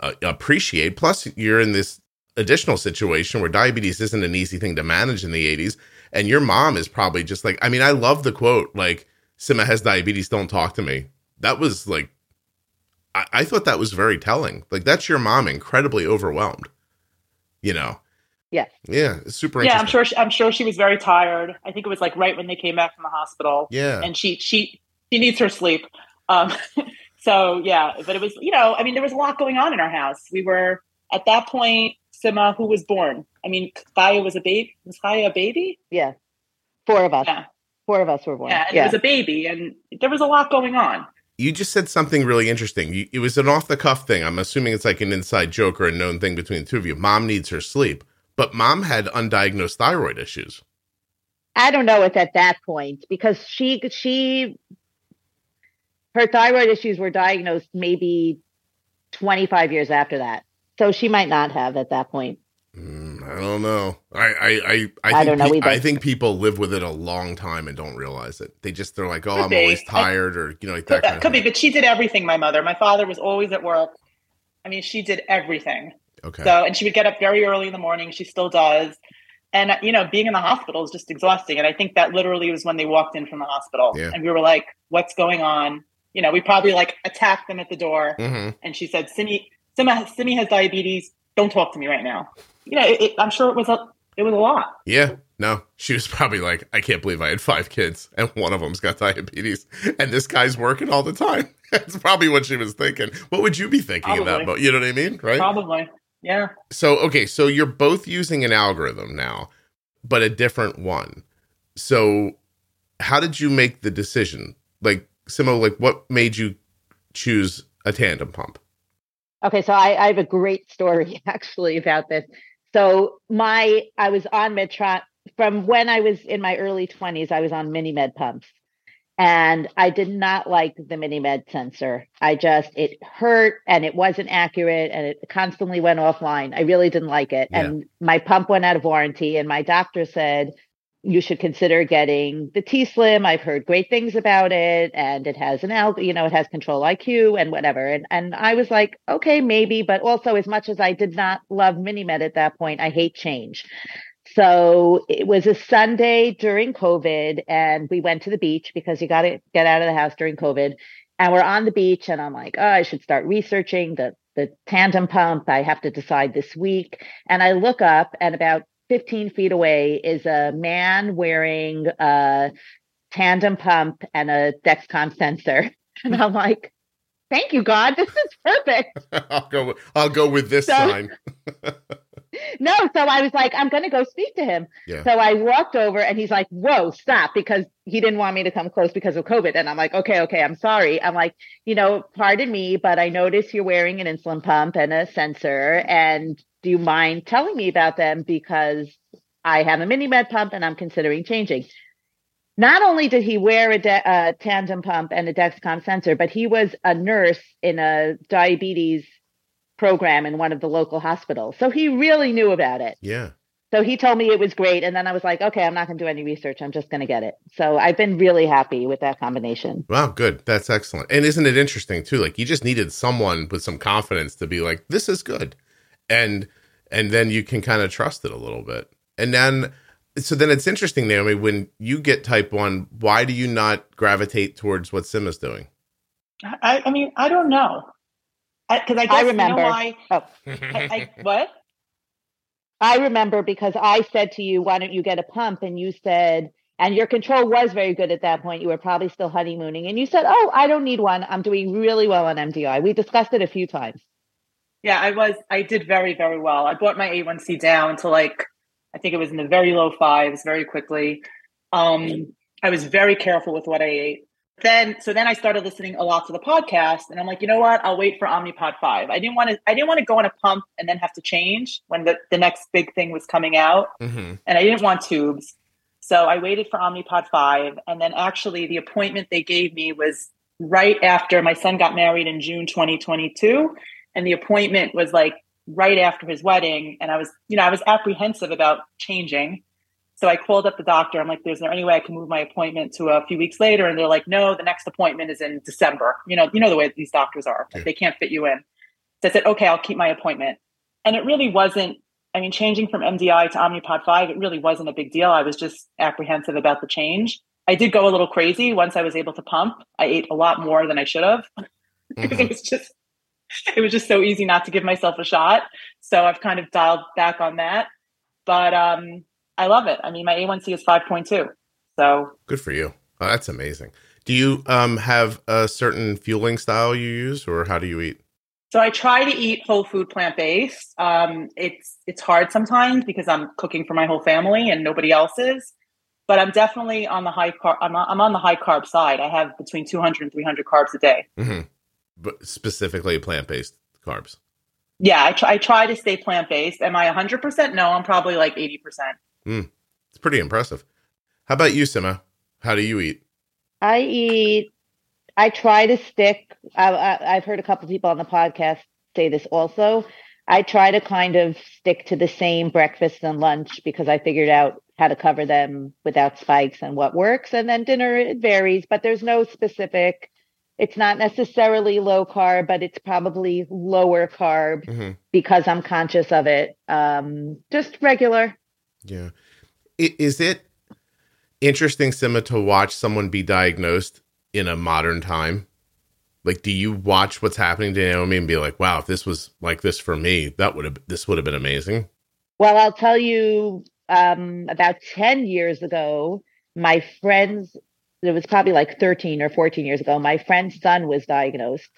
[0.00, 0.96] uh, appreciate.
[0.96, 2.00] Plus, you're in this
[2.36, 5.76] additional situation where diabetes isn't an easy thing to manage in the 80s,
[6.12, 9.06] and your mom is probably just like, I mean, I love the quote like,
[9.38, 11.06] "Sima has diabetes, don't talk to me."
[11.40, 12.10] That was like,
[13.14, 14.64] I, I thought that was very telling.
[14.70, 16.68] Like, that's your mom incredibly overwhelmed.
[17.62, 18.00] You know.
[18.50, 18.70] Yes.
[18.86, 19.64] Yeah, it's super.
[19.64, 19.90] Yeah, I'm interesting.
[19.92, 20.04] sure.
[20.04, 21.56] She, I'm sure she was very tired.
[21.64, 23.66] I think it was like right when they came back from the hospital.
[23.70, 24.02] Yeah.
[24.04, 24.80] and she she
[25.12, 25.84] she needs her sleep.
[26.28, 26.52] Um,
[27.20, 29.72] so yeah, but it was you know I mean there was a lot going on
[29.72, 30.20] in our house.
[30.32, 31.96] We were at that point.
[32.24, 33.26] Sima, who was born?
[33.44, 34.76] I mean, Kaya was a baby.
[34.84, 35.80] Was Kaya a baby?
[35.90, 36.12] Yeah.
[36.86, 37.26] Four of us.
[37.26, 37.46] Yeah.
[37.86, 38.50] Four of us were born.
[38.50, 38.82] Yeah, and Yeah.
[38.82, 41.04] it was a baby, and there was a lot going on.
[41.36, 42.94] you just said something really interesting.
[42.94, 44.22] You, it was an off the cuff thing.
[44.22, 46.86] I'm assuming it's like an inside joke or a known thing between the two of
[46.86, 46.94] you.
[46.94, 48.04] Mom needs her sleep,
[48.36, 50.62] but mom had undiagnosed thyroid issues.
[51.56, 54.56] I don't know it at that point because she she
[56.14, 58.40] her thyroid issues were diagnosed maybe
[59.12, 60.44] 25 years after that.
[60.78, 62.38] So she might not have at that point.
[62.76, 63.98] Mm, I don't know.
[64.14, 65.68] I I I, I, think I don't know pe- either.
[65.68, 68.54] I think people live with it a long time and don't realize it.
[68.62, 69.56] They just they're like, oh, Could I'm be.
[69.56, 71.50] always tired, or you know, like that Could, kind of could be, thing.
[71.50, 72.24] but she did everything.
[72.24, 73.90] My mother, my father was always at work.
[74.64, 75.92] I mean, she did everything.
[76.24, 76.44] Okay.
[76.44, 78.10] So, and she would get up very early in the morning.
[78.12, 78.96] She still does.
[79.52, 81.58] And, uh, you know, being in the hospital is just exhausting.
[81.58, 83.92] And I think that literally was when they walked in from the hospital.
[83.96, 84.12] Yeah.
[84.14, 85.84] And we were like, what's going on?
[86.14, 88.14] You know, we probably like attacked them at the door.
[88.18, 91.10] hmm And she said, Simi, Simi, Simi has diabetes.
[91.36, 92.28] Don't talk to me right now.
[92.64, 94.66] You know, it, it, I'm sure it was a, it was a lot.
[94.84, 95.16] Yeah.
[95.38, 98.60] No, she was probably like, I can't believe I had five kids and one of
[98.60, 99.66] them's got diabetes,
[99.98, 101.48] and this guy's working all the time.
[101.72, 103.10] That's probably what she was thinking.
[103.30, 104.44] What would you be thinking in that?
[104.44, 104.44] Probably.
[104.44, 105.38] But you know what I mean, right?
[105.38, 105.90] Probably.
[106.20, 106.48] Yeah.
[106.70, 109.48] So okay, so you're both using an algorithm now,
[110.04, 111.24] but a different one.
[111.74, 112.32] So
[113.00, 114.54] how did you make the decision?
[114.80, 116.56] Like Sima, like what made you
[117.14, 118.58] choose a tandem pump?
[119.44, 122.24] Okay, so I, I have a great story actually about this.
[122.72, 125.02] So my I was on Medtronic
[125.36, 128.46] from when I was in my early 20s, I was on MiniMed pumps.
[129.18, 132.08] And I did not like the MiniMed sensor.
[132.20, 136.56] I just it hurt and it wasn't accurate and it constantly went offline.
[136.56, 137.48] I really didn't like it.
[137.50, 137.60] Yeah.
[137.60, 140.54] And my pump went out of warranty and my doctor said
[141.02, 143.26] you should consider getting the T Slim.
[143.26, 146.46] I've heard great things about it, and it has an al, you know, it has
[146.48, 147.86] control IQ and whatever.
[147.86, 151.40] And and I was like, okay, maybe, but also as much as I did not
[151.50, 153.64] love MiniMed at that point, I hate change.
[154.34, 159.08] So it was a Sunday during COVID, and we went to the beach because you
[159.08, 160.74] got to get out of the house during COVID.
[161.18, 164.48] And we're on the beach, and I'm like, oh, I should start researching the the
[164.66, 165.48] tandem pump.
[165.48, 167.04] I have to decide this week.
[167.28, 168.62] And I look up, and about
[168.92, 172.50] 15 feet away is a man wearing a
[173.10, 175.70] tandem pump and a Dexcom sensor.
[176.04, 176.72] And I'm like,
[177.30, 177.94] thank you, God.
[177.96, 178.98] This is perfect.
[179.30, 179.74] I'll go.
[179.94, 181.10] I'll go with this So- sign.
[182.58, 184.66] No, so I was like, I'm going to go speak to him.
[184.86, 185.04] Yeah.
[185.04, 188.50] So I walked over and he's like, whoa, stop, because he didn't want me to
[188.50, 189.52] come close because of COVID.
[189.54, 191.00] And I'm like, okay, okay, I'm sorry.
[191.02, 191.34] I'm like,
[191.66, 195.84] you know, pardon me, but I notice you're wearing an insulin pump and a sensor.
[195.86, 198.22] And do you mind telling me about them?
[198.22, 198.88] Because
[199.44, 201.66] I have a MiniMed pump and I'm considering changing.
[202.56, 206.30] Not only did he wear a, de- a tandem pump and a Dexcom sensor, but
[206.30, 209.06] he was a nurse in a diabetes
[209.78, 211.56] program in one of the local hospitals.
[211.58, 212.98] So he really knew about it.
[213.00, 213.30] Yeah.
[213.72, 214.84] So he told me it was great.
[214.84, 216.60] And then I was like, okay, I'm not going to do any research.
[216.60, 217.34] I'm just going to get it.
[217.54, 219.86] So I've been really happy with that combination.
[219.88, 220.08] Wow.
[220.08, 220.42] Good.
[220.44, 221.10] That's excellent.
[221.10, 222.18] And isn't it interesting too?
[222.18, 225.56] Like you just needed someone with some confidence to be like, this is good,
[226.12, 226.46] and
[226.90, 228.92] and then you can kind of trust it a little bit.
[229.16, 229.72] And then
[230.18, 234.56] so then it's interesting, Naomi, when you get type one, why do you not gravitate
[234.56, 235.68] towards what Sim is doing?
[236.44, 237.82] I, I mean, I don't know.
[238.68, 239.60] Because I, guess I remember.
[239.60, 241.48] You know why, Oh, I, I, what?
[242.80, 245.62] I remember because I said to you, why don't you get a pump?
[245.62, 248.60] And you said, and your control was very good at that point.
[248.60, 249.86] You were probably still honeymooning.
[249.86, 251.24] And you said, oh, I don't need one.
[251.28, 252.82] I'm doing really well on MDI.
[252.82, 254.02] We discussed it a few times.
[254.82, 255.34] Yeah, I was.
[255.50, 256.66] I did very, very well.
[256.66, 258.46] I brought my A1C down to like,
[258.94, 261.22] I think it was in the very low fives very quickly.
[261.72, 264.24] Um, I was very careful with what I ate.
[264.60, 267.48] Then, so then I started listening a lot to the podcast, and I'm like, you
[267.48, 267.84] know what?
[267.84, 269.08] I'll wait for Omnipod five.
[269.10, 269.58] I didn't want to.
[269.66, 272.18] I didn't want to go on a pump and then have to change when the
[272.30, 274.34] the next big thing was coming out, Mm-hmm.
[274.46, 275.54] and I didn't want tubes.
[276.00, 277.78] So I waited for Omnipod 5.
[277.86, 282.26] And then actually, the appointment they gave me was right after my son got married
[282.26, 283.74] in June 2022.
[284.14, 285.34] And the appointment was like
[285.66, 286.98] right after his wedding.
[287.00, 289.62] And I was, you know, I was apprehensive about changing.
[290.16, 291.20] So I called up the doctor.
[291.20, 293.58] I'm like, is there any way I can move my appointment to a few weeks
[293.58, 293.86] later?
[293.86, 296.16] And they're like, no, the next appointment is in December.
[296.26, 297.66] You know, you know the way these doctors are.
[297.74, 298.62] Like, they can't fit you in.
[299.22, 300.58] So I said, okay, I'll keep my appointment.
[301.04, 301.98] And it really wasn't
[302.34, 305.30] I mean, changing from MDI to Omnipod 5, it really wasn't a big deal.
[305.30, 307.38] I was just apprehensive about the change.
[307.68, 309.74] I did go a little crazy once I was able to pump.
[309.98, 311.44] I ate a lot more than I should have
[312.16, 312.48] because it Mhm.
[312.48, 312.92] was just
[313.76, 315.62] it was just so easy not to give myself a shot.
[316.00, 317.88] So I've kind of dialed back on that.
[318.46, 319.24] But um
[319.58, 320.00] I love it.
[320.02, 321.48] I mean, my A1C is 5.2.
[321.98, 322.94] So Good for you.
[323.20, 323.92] Oh, that's amazing.
[324.24, 328.20] Do you um have a certain fueling style you use, or how do you eat?
[328.72, 330.94] So I try to eat whole food plant based.
[330.98, 335.32] Um, it's it's hard sometimes because I'm cooking for my whole family and nobody else
[335.38, 335.74] is.
[336.26, 337.76] But I'm definitely on the high carb.
[337.82, 339.20] I'm on, I'm on the high carb side.
[339.20, 341.26] I have between 200 and 300 carbs a day.
[341.38, 341.60] Mm-hmm.
[342.16, 344.36] But specifically plant based carbs.
[344.98, 346.80] Yeah, I try, I try to stay plant based.
[346.80, 347.74] Am I 100%?
[347.74, 348.78] No, I'm probably like 80%.
[349.44, 349.60] Hmm.
[350.10, 350.84] It's pretty impressive.
[351.46, 352.20] How about you, Sima?
[352.60, 353.22] How do you eat?
[353.80, 354.72] I eat.
[355.36, 356.54] I try to stick.
[356.76, 358.78] I, I, I've heard a couple people on the podcast
[359.16, 360.04] say this also.
[360.46, 364.48] I try to kind of stick to the same breakfast and lunch because I figured
[364.48, 367.54] out how to cover them without spikes and what works.
[367.54, 370.30] And then dinner it varies, but there's no specific.
[370.82, 375.10] It's not necessarily low carb, but it's probably lower carb Mm-hmm.
[375.30, 376.76] because I'm conscious of it.
[376.88, 378.58] Um, just regular.
[379.04, 379.30] Yeah.
[379.96, 380.66] Is it
[381.60, 384.22] interesting, Sima, to watch someone be diagnosed
[384.52, 385.68] in a modern time?
[386.42, 389.50] Like, do you watch what's happening to Naomi and be like, "Wow, if this was
[389.60, 392.08] like this for me, that would have this would have been amazing."
[392.58, 396.42] Well, I'll tell you, um, about 10 years ago,
[396.74, 397.76] my friend's,
[398.22, 401.90] it was probably like 13 or 14 years ago, my friend's son was diagnosed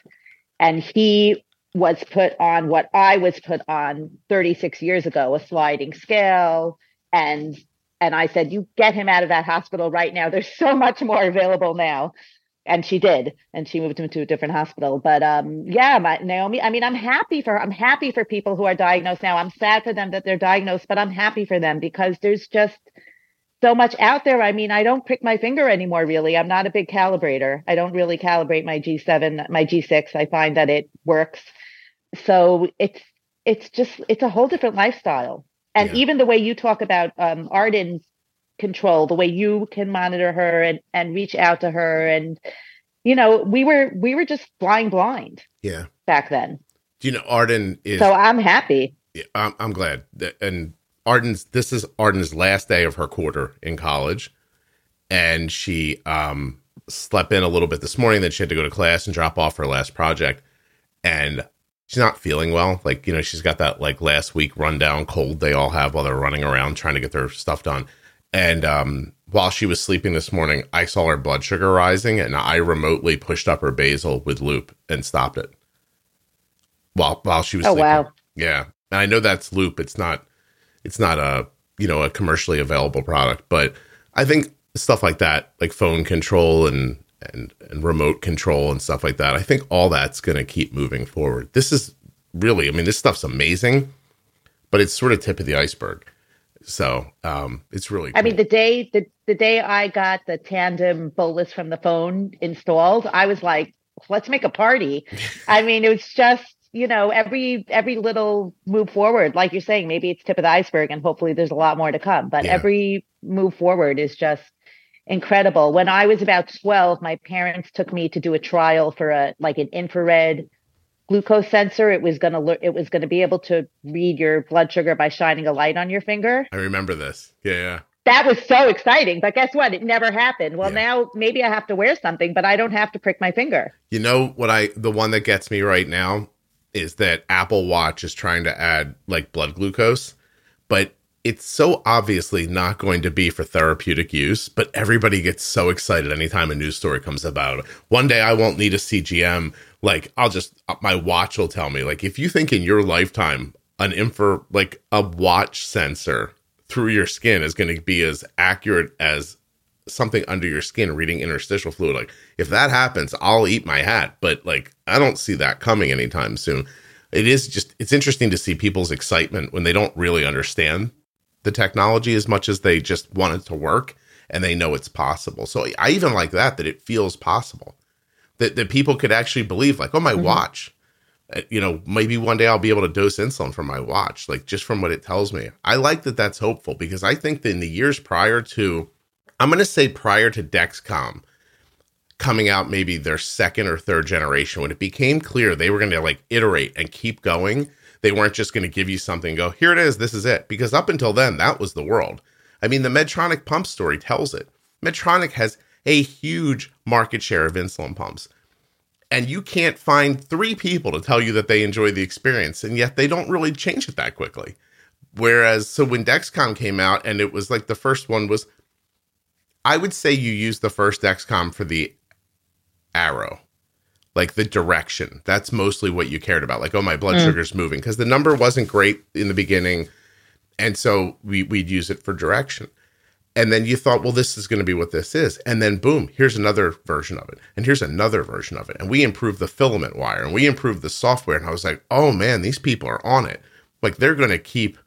[0.59, 1.45] and he
[1.75, 6.79] was put on what I was put on 36 years ago, a sliding scale.
[7.13, 7.57] And
[8.01, 10.29] and I said, you get him out of that hospital right now.
[10.29, 12.13] There's so much more available now.
[12.67, 14.99] And she did, and she moved him to a different hospital.
[14.99, 16.63] But um, yeah, my Naomi.
[16.63, 19.37] I mean, I'm happy for I'm happy for people who are diagnosed now.
[19.37, 22.79] I'm sad for them that they're diagnosed, but I'm happy for them because there's just
[23.65, 24.43] so much out there.
[24.43, 26.05] I mean, I don't prick my finger anymore.
[26.05, 27.63] Really, I'm not a big calibrator.
[27.67, 30.15] I don't really calibrate my G7, my G6.
[30.15, 31.41] I find that it works.
[32.27, 33.01] So it's
[33.47, 35.47] it's just it's a whole different lifestyle.
[35.75, 35.95] And Yeah.
[35.97, 38.05] even the way you talk about um, Arden's
[38.59, 42.39] control, the way you can monitor her and and reach out to her, and
[43.03, 45.87] you know, we were we were just flying blind Yeah.
[46.07, 46.61] back then.
[47.01, 47.99] Do you know Arden is?
[47.99, 48.95] So I'm happy.
[49.15, 50.05] Yeah, I'm, I'm glad.
[50.15, 50.75] That- And
[51.07, 54.33] Arden's this is Arden's last day of her quarter in college,
[55.11, 58.21] and she um slept in a little bit this morning.
[58.23, 60.43] Then she had to go to class and drop off her last project,
[61.03, 61.47] and
[61.87, 62.81] she's not feeling well.
[62.85, 66.05] Like you know, she's got that like last week rundown cold they all have while
[66.05, 67.87] they're running around trying to get their stuff done.
[68.33, 72.35] And um, while she was sleeping this morning, I saw her blood sugar rising and
[72.35, 75.53] I remotely pushed up her basal with loop and stopped it.
[76.95, 77.85] While while she was Oh, sleeping.
[77.85, 78.13] wow.
[78.35, 78.65] Yeah.
[78.91, 79.79] And I know that's loop.
[79.79, 80.27] It's not
[80.85, 81.47] it's not a
[81.79, 83.75] you know a commercially available product, but
[84.15, 86.99] I think stuff like that, like phone control and
[87.33, 90.73] and and remote control and stuff like that, I think all that's going to keep
[90.73, 91.53] moving forward.
[91.53, 91.95] This is
[92.35, 93.93] really, I mean, this stuff's amazing,
[94.71, 96.05] but it's sort of tip of the iceberg.
[96.63, 98.13] So um, it's really.
[98.15, 102.33] I mean, the day the, the day I got the tandem bolus from the phone
[102.41, 103.75] installed, I was like,
[104.09, 105.05] let's make a party.
[105.49, 109.87] I mean, it was just, you know, every every little move forward, like you're saying,
[109.87, 112.29] maybe it's tip of the iceberg and hopefully there's a lot more to come.
[112.29, 112.53] But Yeah.
[112.53, 114.43] every move forward is just
[115.07, 115.73] incredible.
[115.73, 119.35] When I was about 12, my parents took me to do a trial for a
[119.39, 120.49] like an infrared
[121.09, 121.91] glucose sensor.
[121.91, 125.11] It was gonna lear- it was gonna be able to read your blood sugar by
[125.11, 127.33] shining a light on your finger I remember this.
[127.45, 127.79] Yeah, yeah.
[128.07, 129.21] that was so exciting.
[129.21, 129.73] But guess what?
[129.75, 130.57] It never happened.
[130.57, 130.83] Well, Yeah.
[130.87, 133.75] now maybe I have to wear something, but I don't have to prick my finger.
[133.91, 136.29] You know what I the one that gets me right now
[136.75, 140.15] is that Apple Watch is trying to add like blood glucose,
[140.69, 140.95] but
[141.25, 146.13] it's so obviously not going to be for therapeutic use, but everybody gets so excited
[146.13, 147.67] anytime a news story comes about.
[147.89, 151.71] One day I won't need a CGM, like I'll just uh, my watch will tell
[151.71, 151.83] me.
[151.83, 156.35] Like if you think in your lifetime an infra like a watch sensor
[156.69, 159.37] through your skin is going to be as accurate as
[159.87, 164.17] something under your skin reading interstitial fluid like if that happens i'll eat my hat.
[164.21, 166.67] But like i don't see that coming anytime soon.
[167.13, 170.91] It is just it's interesting to see people's excitement when they don't really understand
[171.43, 173.95] the technology as much as they just want it to work
[174.31, 175.47] and they know it's possible.
[175.47, 177.77] So i even like that that it feels possible.
[178.39, 180.75] That, that people could actually believe like oh my watch.
[181.35, 184.29] Uh, you know maybe one day i'll be able to dose insulin from my watch
[184.29, 185.51] like just from what it tells me.
[185.63, 188.91] I like that that's hopeful because i think that in the years prior to
[189.41, 191.23] I'm going to say prior to Dexcom
[192.19, 195.91] coming out, maybe their second or third generation, when it became clear they were going
[195.91, 197.71] to like iterate and keep going,
[198.03, 200.47] they weren't just going to give you something go, here it is, this is it.
[200.49, 202.23] Because up until then, that was the world.
[202.63, 204.49] I mean, the Medtronic pump story tells it.
[204.85, 208.29] Medtronic has a huge market share of insulin pumps.
[209.11, 212.77] And you can't find three people to tell you that they enjoy the experience, and
[212.77, 214.55] yet they don't really change it that quickly.
[215.17, 218.47] Whereas, so when Dexcom came out, and it was like the first one was
[219.65, 221.95] I would say you use the first Dexcom for the
[222.95, 223.41] arrow,
[224.15, 225.23] like the direction.
[225.25, 226.61] That's mostly what you cared about.
[226.61, 227.25] Like, oh, my blood Mm.
[227.25, 229.89] sugar's moving because the number wasn't great in the beginning,
[230.59, 232.69] and so we we'd use it for direction.
[233.37, 235.79] And then you thought, well, this is going to be what this is, and then
[235.79, 239.41] boom, here's another version of it, and here's another version of it, and we improved
[239.41, 242.61] the filament wire, and we improved the software, and I was like, oh man, these
[242.61, 243.41] people are on it.
[243.83, 244.79] Like they're going to keep,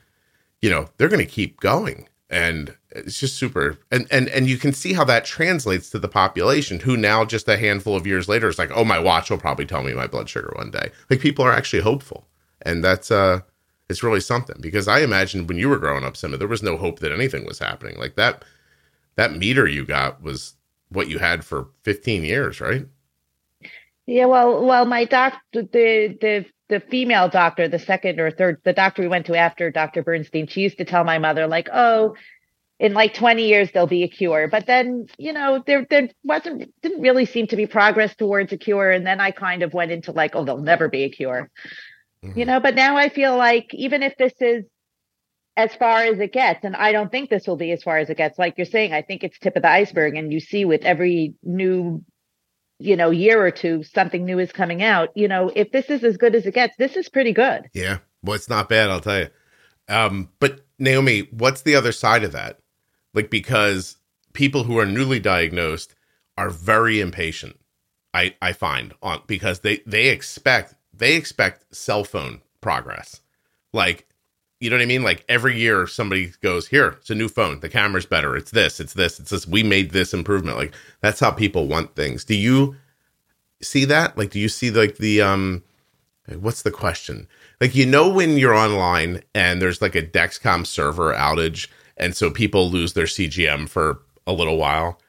[0.62, 3.78] you know, they're going to keep going and it's just super.
[3.92, 7.48] And and and you can see how that translates to the population who now just
[7.48, 10.08] a handful of years later is like oh my watch will probably tell me my
[10.08, 10.92] blood sugar one day.
[11.10, 12.28] Like people are actually hopeful.
[12.62, 13.42] And that's uh
[13.90, 14.58] it's really something.
[14.60, 17.46] Because i imagine when you were growing up Sima, there was no hope that anything
[17.46, 17.98] was happening.
[17.98, 18.44] Like that
[19.16, 20.56] that meter you got was
[20.90, 22.86] what you had for 15 years right?
[24.08, 28.74] Yeah, well, well, my doctor, the the the female doctor, the second or third, the
[28.74, 30.02] doctor we went to after Dr.
[30.02, 32.16] Bernstein, she used to tell my mother, like, oh,
[32.80, 34.48] in like 20 years there'll be a cure.
[34.48, 38.58] But then, you know, there there wasn't didn't really seem to be progress towards a
[38.58, 38.92] cure.
[38.92, 41.50] And then I kind of went into like, oh, there'll never be a cure.
[42.36, 44.66] You know, but now I feel like even if this is
[45.56, 48.10] as far as it gets, and I don't think this will be as far as
[48.10, 50.16] it gets, like you're saying, I think it's tip of the iceberg.
[50.16, 52.04] And you see with every new
[52.80, 56.04] you know year or two something new is coming out you know if this is
[56.04, 57.98] as good as it gets this is pretty good Yeah.
[58.24, 59.30] Well, it's not bad, I'll tell you.
[59.88, 62.60] Um, but Naomi, what's the other side of that?
[63.18, 63.98] Like, because
[64.34, 65.96] people who are newly diagnosed
[66.38, 67.60] are very impatient.
[68.14, 73.22] I, I find on because they, they expect, they expect cell phone progress.
[73.74, 74.08] Like,
[74.60, 75.02] you know what I mean?
[75.02, 77.60] Like every year somebody goes, here, it's a new phone.
[77.60, 78.38] The camera's better.
[78.38, 79.48] It's this, it's this, it's this.
[79.48, 80.58] We made this improvement.
[80.58, 82.24] Like that's how people want things.
[82.24, 82.76] Do you
[83.64, 84.16] see that?
[84.16, 85.64] Like, do you see like the, um,
[86.40, 87.28] what's the question?
[87.60, 91.68] Like, you know, when you're online and there's like a Dexcom server outage,
[91.98, 95.00] and so people lose their CGM for a little while,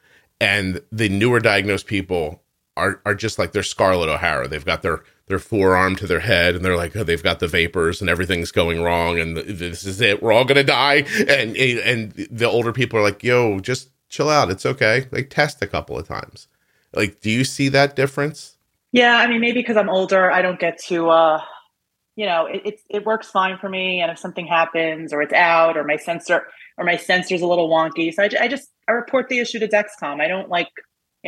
[0.40, 2.42] and the newer diagnosed people
[2.76, 4.48] are are just like they're Scarlett O'Hara.
[4.48, 7.48] They've got their their forearm to their head, and they're like, oh, they've got the
[7.48, 10.22] vapors, and everything's going wrong, and this is it.
[10.22, 11.04] We're all gonna die.
[11.28, 14.50] And and the older people are like, yo, just chill out.
[14.50, 15.06] It's okay.
[15.12, 16.48] Like, test a couple of times.
[16.94, 18.56] Like, do you see that difference?
[18.92, 21.42] Yeah, I mean, maybe because I'm older, I don't get to, uh,
[22.16, 24.00] you know, it, it it works fine for me.
[24.00, 26.46] And if something happens, or it's out, or my sensor,
[26.78, 29.68] or my sensor's a little wonky, so I, I just I report the issue to
[29.68, 30.20] Dexcom.
[30.22, 30.68] I don't like,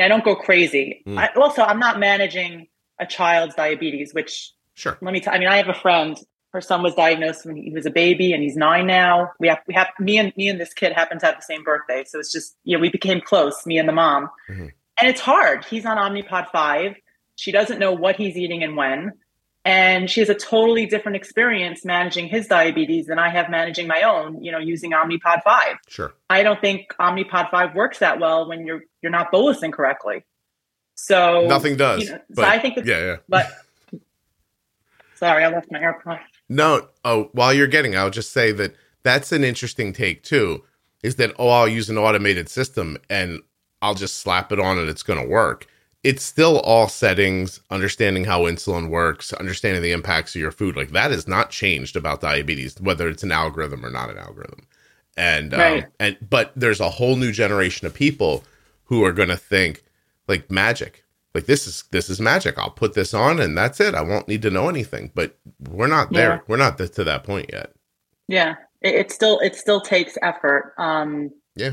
[0.01, 1.03] I don't go crazy.
[1.07, 1.19] Mm.
[1.19, 4.97] I, also, I'm not managing a child's diabetes, which Sure.
[5.03, 5.35] let me tell.
[5.35, 6.17] I mean, I have a friend.
[6.53, 9.31] Her son was diagnosed when he was a baby, and he's nine now.
[9.39, 11.63] We have we have me and me and this kid happen to have the same
[11.65, 14.31] birthday, so it's just you know we became close, me and the mom.
[14.49, 14.71] Mhm.
[15.01, 15.65] And it's hard.
[15.65, 16.97] He's on Omnipod five.
[17.37, 19.13] She doesn't know what he's eating and when,
[19.65, 24.03] and she has a totally different experience managing his diabetes than I have managing my
[24.03, 24.43] own.
[24.43, 25.77] You know, using Omnipod five.
[25.89, 26.15] Sure.
[26.31, 30.25] I don't think Omnipod five works that well when you're you're not bolusing correctly.
[30.95, 32.05] So Nothing does.
[32.05, 33.17] you know, so but I think that yeah, yeah.
[33.29, 33.51] but
[35.17, 36.21] sorry, I left my AirPod.
[36.49, 40.65] No, oh, while you're getting, I'll just say that that's an interesting take too.
[41.03, 43.41] Is that oh, I'll use an automated system and
[43.83, 45.67] I'll just slap it on and it's going to work.
[46.03, 50.75] It's still all settings, understanding how insulin works, understanding the impacts of your food.
[50.77, 54.67] Like that has not changed about diabetes, whether it's an algorithm or not an algorithm.
[55.17, 55.85] And Right.
[55.85, 58.45] um, and but there's a whole new generation of people
[58.85, 59.83] who are going to think
[60.27, 61.05] like magic.
[61.35, 62.57] Like this is this is magic.
[62.59, 63.95] I'll put this on and that's it.
[63.95, 65.11] I won't need to know anything.
[65.15, 65.37] But
[65.69, 66.31] we're not there.
[66.31, 66.39] Yeah.
[66.49, 67.73] We're not th- to that point yet.
[68.27, 70.73] Yeah, it, it still it still takes effort.
[70.79, 71.73] Um, Yeah.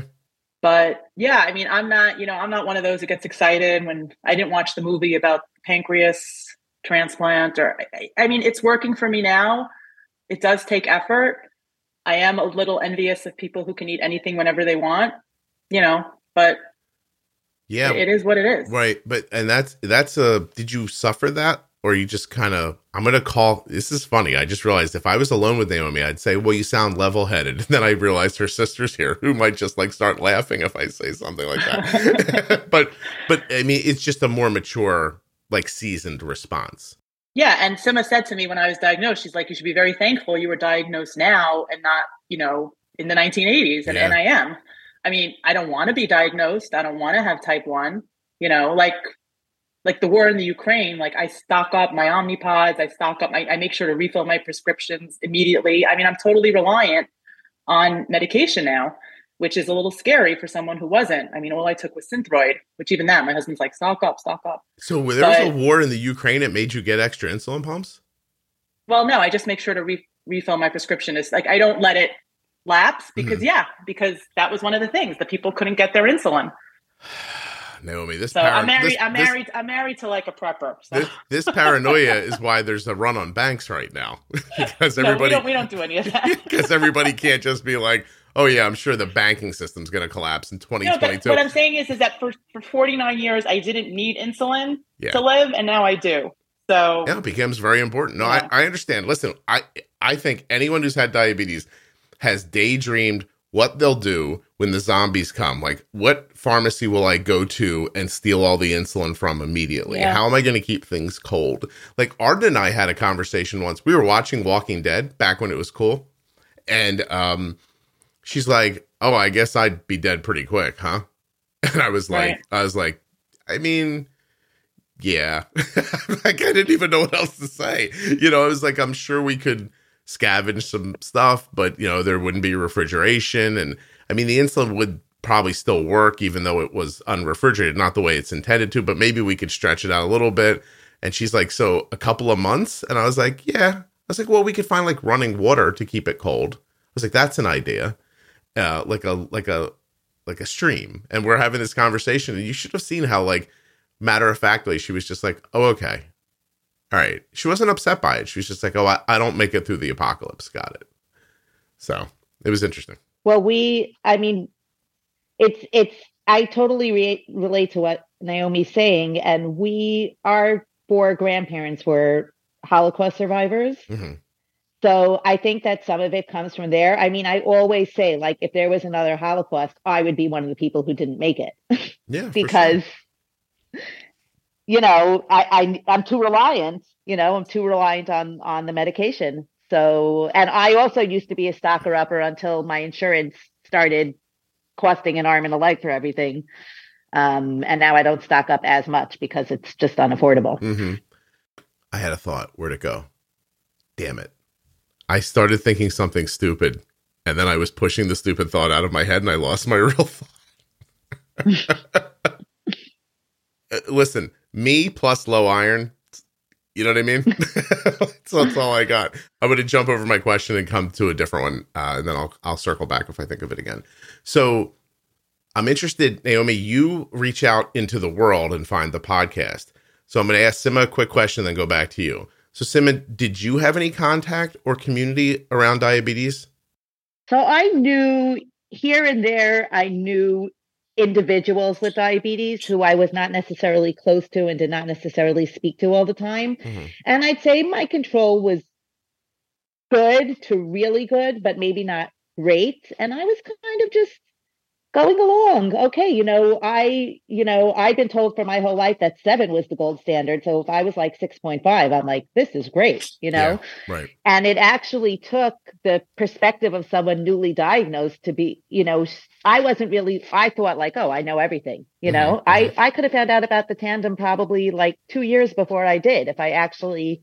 [0.60, 3.24] But yeah, I mean, I'm not you know I'm not one of those that gets
[3.24, 6.46] excited when I didn't watch the movie about pancreas
[6.84, 9.68] transplant or I, I mean it's working for me now.
[10.28, 11.42] It does take effort.
[12.04, 15.14] I am a little envious of people who can eat anything whenever they want,
[15.70, 16.04] you know.
[16.34, 16.58] But
[17.68, 17.92] Yeah.
[17.92, 18.70] it is what it is.
[18.70, 19.00] Right.
[19.06, 21.64] But and that's that's a did you suffer that?
[21.88, 24.36] Or you just kind of I'm gonna call this is funny.
[24.36, 27.24] I just realized if I was alone with Naomi, I'd say, Well, you sound level
[27.26, 27.56] headed.
[27.60, 30.88] And then I realized her sister's here who might just like start laughing if I
[30.88, 32.66] say something like that.
[32.70, 32.92] but
[33.26, 36.96] but I mean it's just a more mature, like seasoned response.
[37.34, 39.72] Yeah, and Sima said to me when I was diagnosed, she's like, "You should be
[39.72, 44.04] very thankful you were diagnosed now and not, you know, in the 1980s." And, Yeah.
[44.04, 44.56] and I am.
[45.06, 46.74] I mean, I don't want to be diagnosed.
[46.74, 48.02] I don't want to have type one.
[48.40, 48.94] You know, like
[49.88, 50.98] like the war in the Ukraine.
[50.98, 52.78] Like I stock up my Omnipods.
[52.78, 53.30] I stock up.
[53.30, 55.86] My, I make sure to refill my prescriptions immediately.
[55.86, 57.06] I mean, I'm totally reliant
[57.66, 58.94] on medication now,
[59.38, 61.30] which is a little scary for someone who wasn't.
[61.34, 64.20] I mean, all I took was Synthroid, which even that, my husband's like, stock up,
[64.20, 64.62] stock up.
[64.78, 67.62] So when there was a war in the Ukraine, it made you get extra insulin
[67.62, 68.02] pumps?
[68.88, 71.16] Well, no, I just make sure to re- refill my prescription.
[71.16, 72.10] It's like I don't let it
[72.66, 73.46] lapse because, mm-hmm.
[73.46, 76.52] yeah, because that was one of the things that people couldn't get their insulin.
[77.82, 78.92] Naomi, this So I'm married.
[78.92, 79.50] this- I'm this- married.
[79.54, 80.76] I'm married to like a prepper.
[80.82, 81.00] So.
[81.00, 84.20] This, this paranoia is why there's a run on banks right now
[84.58, 85.44] because no, we everybody don't.
[85.44, 86.40] We don't do any of that.
[86.44, 88.06] because everybody can't just be like,
[88.36, 91.28] oh yeah, I'm sure the banking system's going to collapse in No, but 2022.
[91.30, 95.10] what I'm saying is, is that for for 49 years I didn't need insulin Yeah.
[95.12, 96.30] to live, and now I do.
[96.70, 98.18] So yeah, it becomes very important.
[98.18, 98.48] No, Yeah.
[98.52, 99.06] I, I understand.
[99.06, 99.62] Listen, I
[100.02, 101.66] I think anyone who's had diabetes
[102.18, 105.60] has daydreamed what they'll do when the zombies come.
[105.62, 110.00] Like, what pharmacy will I go to and steal all the insulin from immediately?
[110.00, 110.12] Yeah.
[110.12, 111.64] How am I going to keep things cold?
[111.96, 113.84] Like, Arden and I had a conversation once.
[113.84, 116.06] We were watching Walking Dead back when it was cool,
[116.66, 117.56] and um,
[118.22, 121.00] she's like, "Oh, I guess I'd be dead pretty quick, huh?"
[121.72, 122.44] And I was like, Right.
[122.52, 123.00] I was like,
[123.48, 124.08] I mean,
[125.00, 125.44] yeah.
[126.24, 127.90] like I didn't even know what else to say.
[128.20, 129.70] You know, I was like, I'm sure we could
[130.06, 133.56] scavenge some stuff, but you know, there wouldn't be refrigeration.
[133.56, 133.76] And
[134.10, 138.00] I mean, the insulin would probably still work, even though it was unrefrigerated, not the
[138.00, 140.62] way it's intended to, but maybe we could stretch it out a little bit.
[141.02, 142.82] And she's like, So a couple of months?
[142.88, 143.82] And I was like, Yeah.
[143.82, 146.56] I was like, Well, we could find like running water to keep it cold.
[146.56, 146.60] I
[146.94, 147.96] was like, That's an idea.
[148.56, 149.72] Uh, like a like a
[150.26, 151.04] like a stream.
[151.10, 153.50] And we're having this conversation, and you should have seen how like
[154.00, 156.04] matter of factly, she was just like, "Oh, okay,
[156.92, 158.28] all right." She wasn't upset by it.
[158.28, 160.88] She was just like, "Oh, I, I don't make it through the apocalypse." Got it.
[161.76, 162.08] So
[162.44, 162.96] it was interesting.
[163.28, 164.48] Well, we, I mean,
[165.38, 165.94] it's, it's,
[166.26, 169.18] I totally re- relate to what Naomi's saying.
[169.20, 172.32] And we, our four grandparents were
[172.64, 173.76] Holocaust survivors.
[173.86, 174.12] hmm
[174.80, 176.98] So I think that some of it comes from there.
[176.98, 180.44] I mean, I always say, like, if there was another Holocaust, I would be one
[180.44, 181.52] of the people who didn't make it
[182.08, 182.82] Yeah, because,
[184.66, 186.82] you know, I, I I'm too reliant.
[187.04, 189.46] You know, I'm too reliant on on the medication.
[189.70, 194.14] So, and I also used to be a stocker upper until my insurance started
[194.76, 196.44] costing an arm and a leg for everything.
[197.12, 200.60] Um, and now I don't stock up as much because it's just unaffordable.
[200.60, 200.74] sure.
[200.74, 200.94] hmm
[201.92, 202.50] I had a thought.
[202.54, 203.06] Where'd it go?
[203.96, 204.30] Damn it!
[205.08, 206.82] I started thinking something stupid,
[207.24, 209.66] and then I was pushing the stupid thought out of my head, and I lost
[209.66, 210.28] my real thought.
[213.70, 215.92] Uh, Listen, me plus low iron.
[216.78, 217.22] You know what I mean?
[218.24, 219.12] so that's all I got.
[219.42, 222.06] I'm going to jump over my question and come to a different one, uh, and
[222.06, 223.82] then I'll I'll circle back if I think of it again.
[224.22, 224.74] So,
[225.56, 229.72] I'm interested, Naomi, you reach out into the world and find the podcast.
[230.06, 232.28] So I'm going to ask Sima a quick question, then go back to you.
[232.52, 236.46] So, Sima, did you have any contact or community around diabetes?
[237.28, 240.48] So I knew here and there, I knew
[240.98, 245.78] individuals with diabetes who I was not necessarily close to and did not necessarily speak
[245.78, 246.56] to all the time.
[246.56, 246.86] Mm-hmm.
[247.06, 248.62] And I'd say my control was
[249.90, 252.92] good to really good, but maybe not great.
[252.98, 254.12] And I was kind of just
[254.92, 255.74] going along.
[255.74, 259.52] Okay you know i you know i've been told for my whole life that seven
[259.52, 260.42] was the gold standard.
[260.44, 263.60] So if i was like 6.5 i'm like this is great you know?
[263.88, 264.08] Yeah, right.
[264.24, 269.06] And it actually took the perspective of someone newly diagnosed to be you know
[269.44, 272.36] i wasn't really i thought like oh i know everything you know?
[272.36, 272.48] Mm-hmm.
[272.48, 272.80] i mm-hmm.
[272.80, 276.28] i could have found out about the tandem probably like two years before i did
[276.28, 277.22] if i actually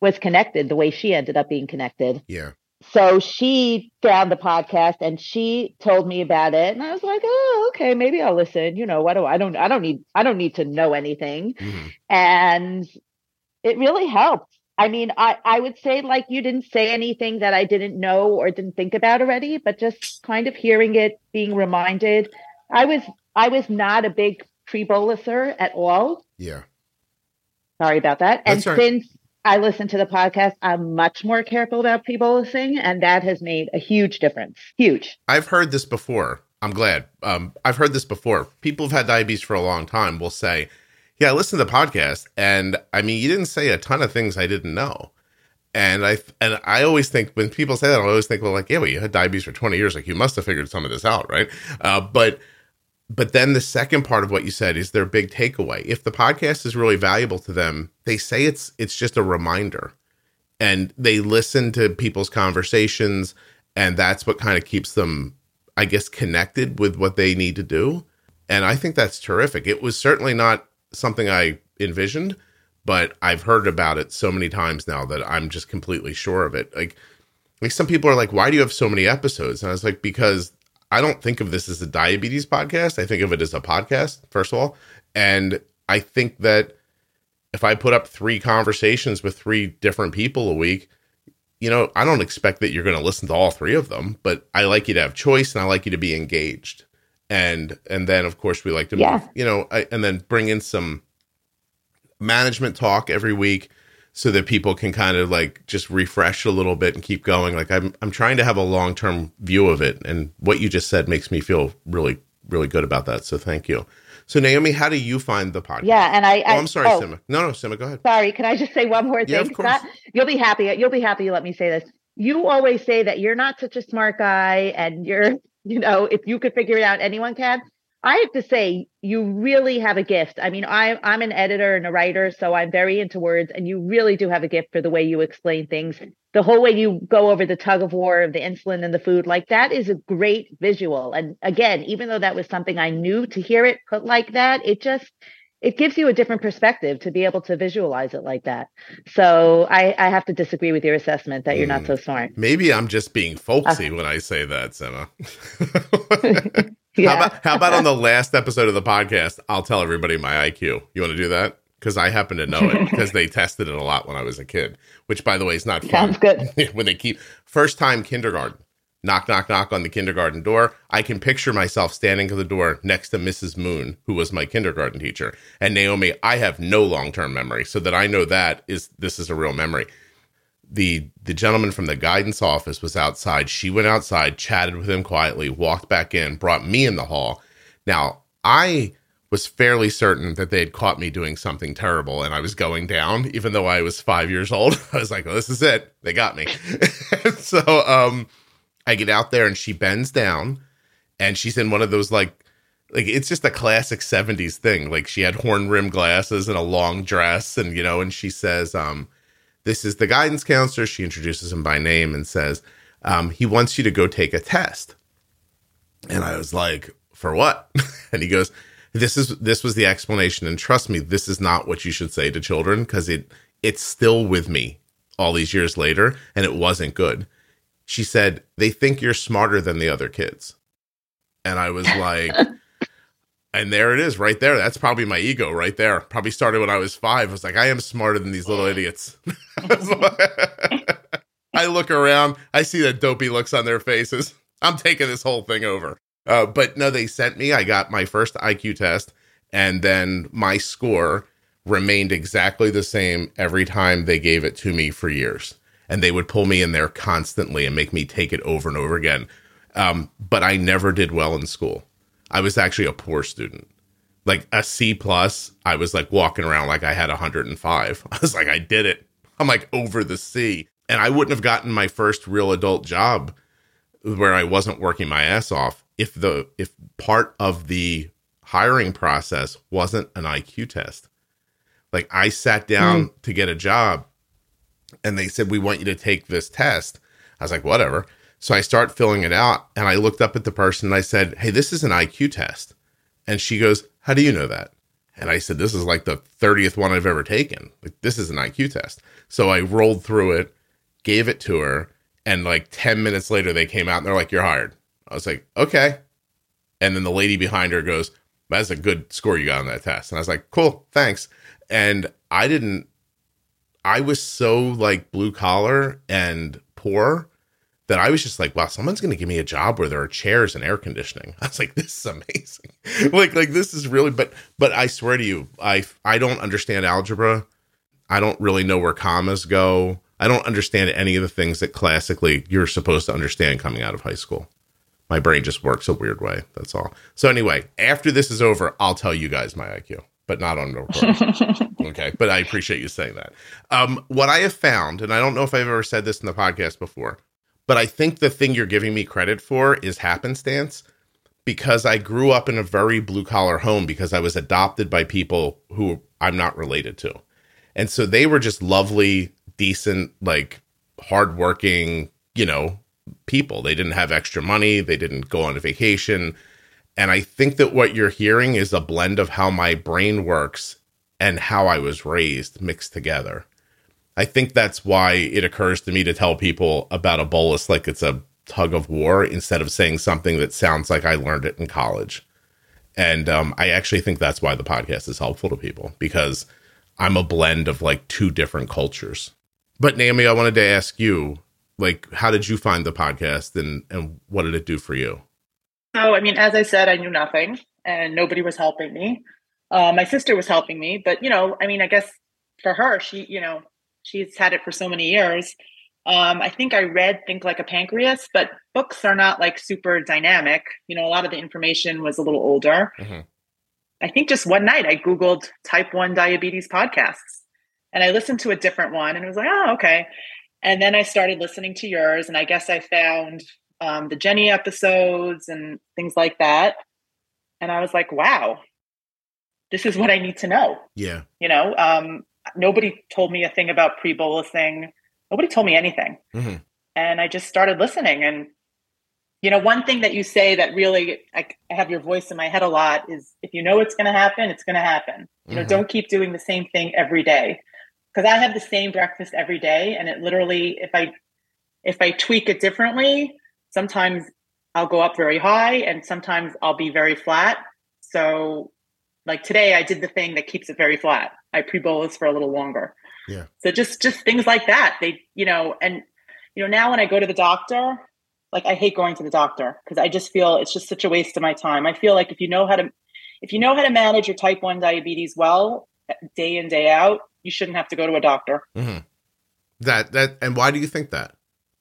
[0.00, 2.20] was connected the way she ended up being connected.
[2.26, 2.50] Yeah
[2.92, 6.74] so she found the podcast and she told me about it.
[6.74, 8.76] And i was like oh okay maybe i'll listen.
[8.76, 11.54] You know what do i don't i don't need i don't need to know anything.
[11.54, 11.86] Mm-hmm.
[12.10, 12.88] and
[13.62, 14.56] it really helped.
[14.76, 18.32] I mean i i would say like you didn't say anything that i didn't know
[18.32, 22.32] or didn't think about already but just kind of hearing it being reminded.
[22.70, 23.02] I was
[23.34, 26.24] i was not a big pre-boluser at all.
[26.38, 26.62] Yeah.
[27.82, 28.44] Sorry about that.
[28.44, 28.84] That's and right.
[28.84, 29.13] since
[29.44, 33.42] I listen to the podcast, I'm much more careful about people listening, and that has
[33.42, 34.58] made a huge difference.
[34.78, 35.18] Huge.
[35.28, 36.42] I've heard this before.
[36.62, 37.06] I'm glad.
[37.22, 38.46] Um, I've heard this before.
[38.62, 40.70] People who've had diabetes for a long time will say,
[41.18, 44.12] "Yeah, I listened to the podcast, and I mean, you didn't say a ton of
[44.12, 45.10] things I didn't know."
[45.74, 48.70] And I and I always think when people say that, I always think, well, like,
[48.70, 50.90] yeah, well, you had diabetes for 20 years, like you must have figured some of
[50.90, 51.48] this out, right?
[51.82, 52.38] Uh, but
[53.10, 55.84] but then the second part of what you said is their big takeaway.
[55.84, 59.92] If the podcast is really valuable to them, they say it's it's just a reminder.
[60.60, 63.34] And they listen to people's conversations
[63.76, 65.36] and that's what kind of keeps them
[65.76, 68.04] I guess connected with what they need to do.
[68.48, 69.66] And I think that's terrific.
[69.66, 72.36] It was certainly not something I envisioned,
[72.84, 76.54] but I've heard about it so many times now that I'm just completely sure of
[76.54, 76.74] it.
[76.74, 76.96] Like
[77.60, 79.62] like some people are like, why do you have so many episodes?
[79.62, 80.52] And I was like, because
[80.94, 83.02] I don't think of this as a diabetes podcast.
[83.02, 84.76] I think of it as a podcast, first of all.
[85.12, 86.76] And I think that
[87.52, 90.88] if I put up three conversations with three different people a week,
[91.58, 94.18] you know, I don't expect that you're going to listen to all three of them,
[94.22, 96.84] but I like you to have choice and I like you to be engaged.
[97.28, 99.18] And and then of course we like to yeah.
[99.18, 101.02] move, you know, I, and then bring in some
[102.20, 103.68] management talk every week
[104.16, 107.54] so that people can kind of like just refresh a little bit and keep going.
[107.54, 110.68] Like I'm I'm trying to have a long term view of it, and what you
[110.70, 113.24] just said makes me feel really really good about that.
[113.24, 113.84] So thank you.
[114.26, 115.84] So Naomi, how do you find the podcast?
[115.84, 117.20] Yeah, and I, I oh, I'm sorry, oh, Sima.
[117.28, 118.00] No, no, Sima, go ahead.
[118.06, 119.34] Sorry, can I just say one more thing?
[119.34, 119.80] Yeah, of course.
[120.14, 120.72] You'll be happy.
[120.78, 121.24] You'll be happy.
[121.24, 121.84] You let me say this.
[122.16, 125.32] You always say that you're not such a smart guy, and you're,
[125.64, 127.60] you know, if you could figure it out, anyone can.
[128.04, 130.38] I have to say, you really have a gift.
[130.40, 133.66] I mean, I, I'm an editor and a writer, so I'm very into words, and
[133.66, 135.96] you really do have a gift for the way you explain things.
[136.34, 138.98] The whole way you go over the tug of war of the insulin and the
[138.98, 141.14] food, like that is a great visual.
[141.14, 144.66] And again, even though that was something I knew to hear it put like that,
[144.66, 145.10] it just,
[145.62, 148.66] it gives you a different perspective to be able to visualize it like that.
[149.08, 152.32] So I, I have to disagree with your assessment that you're mm, not so smart.
[152.36, 155.08] Maybe I'm just being folksy when I say that, Sima.
[156.96, 157.10] Yeah.
[157.10, 159.40] How about how about on the last episode of the podcast?
[159.48, 160.82] I'll tell everybody my IQ.
[160.94, 161.58] You want to do that?
[161.80, 164.38] Because I happen to know it because they tested it a lot when I was
[164.38, 164.78] a kid.
[165.06, 165.90] Which, by the way, is not fun.
[165.90, 166.70] Sounds good.
[166.72, 168.58] when they keep first time kindergarten,
[169.02, 170.74] knock knock knock on the kindergarten door.
[170.90, 173.56] I can picture myself standing at the door next to Mrs.
[173.56, 176.14] Moon, who was my kindergarten teacher, and Naomi.
[176.22, 179.34] I have no long term memory, so that I know that is this is a
[179.34, 179.86] real memory
[180.74, 183.48] the the gentleman from the guidance office was outside.
[183.48, 187.42] She went outside, chatted with him quietly, walked back in, brought me in the hall.
[187.86, 188.92] Now, I
[189.30, 192.86] was fairly certain that they had caught me doing something terrible and I was going
[192.86, 194.80] down, even though I was five years old.
[194.92, 195.92] I was like, well, this is it.
[196.02, 196.46] They got me.
[197.38, 198.26] so um
[198.86, 200.60] I get out there and she bends down
[201.18, 202.44] and she's in one of those like
[202.92, 204.90] like it's just a classic 70s thing.
[204.90, 208.30] Like she had horn rim glasses and a long dress and you know, and she
[208.30, 209.08] says, um,
[209.64, 210.86] this is the guidance counselor.
[210.86, 212.62] She introduces him by name and says,
[213.02, 214.94] um, he wants you to go take a test.
[216.08, 217.70] And I was like, for what?
[218.12, 218.50] and he goes,
[218.92, 220.46] this is this was the explanation.
[220.46, 223.30] And trust me, this is not what you should say to children because it
[223.62, 224.78] it's still with me
[225.18, 227.26] all these years later, and it wasn't good.
[227.86, 230.54] She said, they think you're smarter than the other kids.
[231.44, 232.34] And I was like,
[233.54, 234.56] and there it is right there.
[234.56, 236.00] That's probably my ego right there.
[236.00, 237.28] Probably started when I was five.
[237.28, 239.16] I was like, I am smarter than these little idiots.
[241.54, 244.34] I look around, I see the dopey looks on their faces.
[244.60, 245.98] I'm taking this whole thing over.
[246.26, 247.52] Uh, but no, they sent me.
[247.52, 249.12] I got my first IQ test,
[249.52, 251.26] and then my score
[251.64, 255.54] remained exactly the same every time they gave it to me for years.
[255.88, 258.78] And they would pull me in there constantly and make me take it over and
[258.78, 259.28] over again.
[259.76, 261.84] Um, but I never did well in school.
[262.34, 263.68] I was actually a poor student.
[264.26, 268.06] Like a C plus, I was like walking around like I had 105.
[268.12, 269.06] I was like, I did it.
[269.38, 270.68] I'm like over the C.
[270.88, 273.34] And I wouldn't have gotten my first real adult job
[274.02, 278.10] where I wasn't working my ass off if the if part of the
[278.42, 281.08] hiring process wasn't an IQ test.
[281.92, 283.22] Like I sat down mm.
[283.22, 284.06] to get a job
[285.04, 286.98] and they said we want you to take this test.
[287.40, 288.06] I was like, whatever.
[288.44, 291.00] So I start filling it out and I looked up at the person and I
[291.00, 292.74] said, "Hey, this is an IQ test."
[293.26, 294.74] And she goes, "How do you know that?"
[295.16, 297.70] And I said, "This is like the 30th one I've ever taken.
[297.82, 300.54] Like this is an IQ test." So I rolled through it,
[301.04, 301.88] gave it to her,
[302.26, 304.74] and like 10 minutes later they came out and they're like, "You're hired."
[305.08, 306.00] I was like, "Okay."
[306.82, 308.10] And then the lady behind her goes,
[308.50, 311.28] "That's a good score you got on that test." And I was like, "Cool, thanks."
[311.70, 312.88] And I didn't
[313.86, 317.30] I was so like blue collar and poor
[317.86, 320.00] that I was just like, wow, someone's going to give me a job where there
[320.00, 321.34] are chairs and air conditioning.
[321.40, 323.12] I was like, this is amazing.
[323.12, 326.86] like, like this is really, but, but I swear to you, I, I don't understand
[326.86, 327.46] algebra.
[328.08, 330.00] I don't really know where commas go.
[330.20, 333.94] I don't understand any of the things that classically you're supposed to understand coming out
[333.94, 334.48] of high school.
[335.10, 336.42] My brain just works a weird way.
[336.54, 336.94] That's all.
[337.14, 340.72] So anyway, after this is over, I'll tell you guys my IQ, but not on
[340.74, 341.68] record.
[341.82, 343.32] okay, but I appreciate you saying that.
[343.70, 346.26] Um, what I have found, and I don't know if I've ever said this in
[346.26, 347.18] the podcast before,
[347.66, 350.82] but I think the thing you're giving me credit for is happenstance
[351.44, 355.04] because I grew up in a very blue collar home because I was adopted by
[355.04, 357.20] people who I'm not related to.
[357.76, 360.60] And so they were just lovely, decent, like
[361.00, 362.78] hardworking, you know,
[363.26, 363.62] people.
[363.62, 366.34] They didn't have extra money, they didn't go on a vacation.
[366.96, 370.76] And I think that what you're hearing is a blend of how my brain works
[371.18, 373.46] and how I was raised mixed together.
[374.16, 377.88] I think that's why it occurs to me to tell people about a bolus like
[377.88, 381.58] it's a tug of war instead of saying something that sounds like I learned it
[381.58, 382.26] in college.
[382.96, 386.46] And um, I actually think that's why the podcast is helpful to people because
[386.98, 389.32] I'm a blend of like two different cultures.
[389.80, 391.38] But Naomi, I wanted to ask you,
[391.78, 395.22] like, how did you find the podcast and and what did it do for you?
[395.96, 399.24] So, I mean, as I said, I knew nothing and nobody was helping me.
[399.70, 402.08] Uh, my sister was helping me, but you know, I mean, I guess
[402.62, 403.62] for her, she, you know,
[404.04, 405.54] she's had it for so many years.
[406.06, 410.00] Um, I think I read Think Like a Pancreas, but books are not like super
[410.00, 410.64] dynamic.
[410.86, 412.92] You know, a lot of the information was a little older.
[413.00, 413.20] Mm-hmm.
[414.02, 417.42] I think just one night I Googled type 1 diabetes podcasts
[417.92, 420.06] and I listened to a different one and it was like, oh, okay.
[420.62, 423.42] And then I started listening to yours and I guess I found
[423.80, 426.76] um, the Jenny episodes and things like that.
[427.60, 428.58] And I was like, wow,
[429.70, 430.76] this is what I need to know.
[430.94, 431.22] Yeah.
[431.40, 432.24] You know, um,
[432.56, 434.88] nobody told me a thing about pre bolusing.
[435.30, 436.18] Nobody told me anything.
[436.34, 436.56] Mm-hmm.
[436.96, 438.22] And I just started listening.
[438.22, 438.46] And,
[439.42, 442.36] you know, one thing that you say that really, I, I have your voice in
[442.36, 444.80] my head a lot is if you know it's going to happen, it's going to
[444.80, 445.28] happen.
[445.46, 445.62] You mm-hmm.
[445.62, 447.60] know, don't keep doing the same thing every day.
[448.14, 449.96] Because I have the same breakfast every day.
[449.98, 451.12] And it literally, if I,
[451.82, 453.36] if I tweak it differently,
[453.70, 454.24] sometimes
[454.74, 457.58] I'll go up very high and sometimes I'll be very flat.
[458.00, 458.70] So
[459.26, 461.32] like today I did the thing that keeps it very flat.
[461.52, 462.94] I pre-bolus for a little longer.
[463.28, 463.44] Yeah.
[463.58, 464.98] So just just things like that.
[465.00, 466.02] They, you know, and
[466.54, 467.98] you know, now when I go to the doctor,
[468.52, 471.08] like I hate going to the doctor because I just feel it's just such a
[471.08, 471.86] waste of my time.
[471.86, 472.90] I feel like if you know how to
[473.40, 475.88] if you know how to manage your type 1 diabetes well,
[476.36, 478.62] day in day out, you shouldn't have to go to a doctor.
[478.76, 478.98] Mm-hmm.
[479.80, 481.34] That that and why do you think that?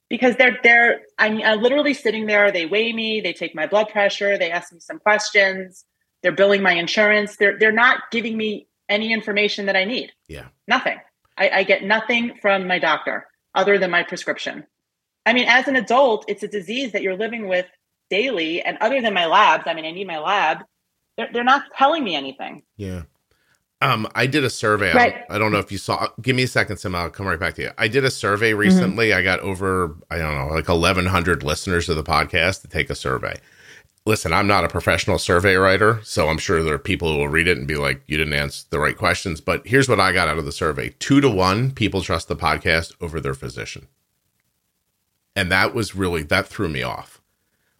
[0.09, 2.51] Because they're they're I'm, I'm literally sitting there.
[2.51, 3.21] They weigh me.
[3.21, 4.37] They take my blood pressure.
[4.37, 5.85] They ask me some questions
[6.23, 7.35] they're billing my insurance.
[7.35, 10.11] They're they're not giving me any information that I need.
[10.27, 10.47] Yeah.
[10.67, 10.99] Nothing.
[11.37, 14.65] I, I get nothing from my doctor other than my prescription.
[15.25, 17.65] I mean, as an adult, it's a disease that you're living with
[18.09, 18.61] daily.
[18.61, 20.59] And other than my labs, I mean, I need my lab.
[21.17, 22.63] They're, they're not telling me anything.
[22.75, 23.03] Yeah.
[23.81, 24.93] Um, I did a survey.
[24.93, 25.23] Right.
[25.29, 26.07] I don't know if you saw.
[26.21, 26.95] Give me a second, Sim.
[26.95, 27.71] I'll come right back to you.
[27.77, 28.59] I did a survey mm-hmm.
[28.59, 29.09] recently.
[29.09, 29.19] Mm-hmm.
[29.19, 32.95] I got over, I don't know, like 1,100 listeners of the podcast to take a
[32.95, 33.35] survey
[34.05, 37.29] listen, I'm not a professional survey writer, so I'm sure there are people who will
[37.29, 39.39] read it and be like, you didn't answer the right questions.
[39.39, 42.35] But here's what I got out of the survey two to one, people trust the
[42.35, 43.87] podcast over their physician.
[45.35, 47.21] And that was really, that threw me off.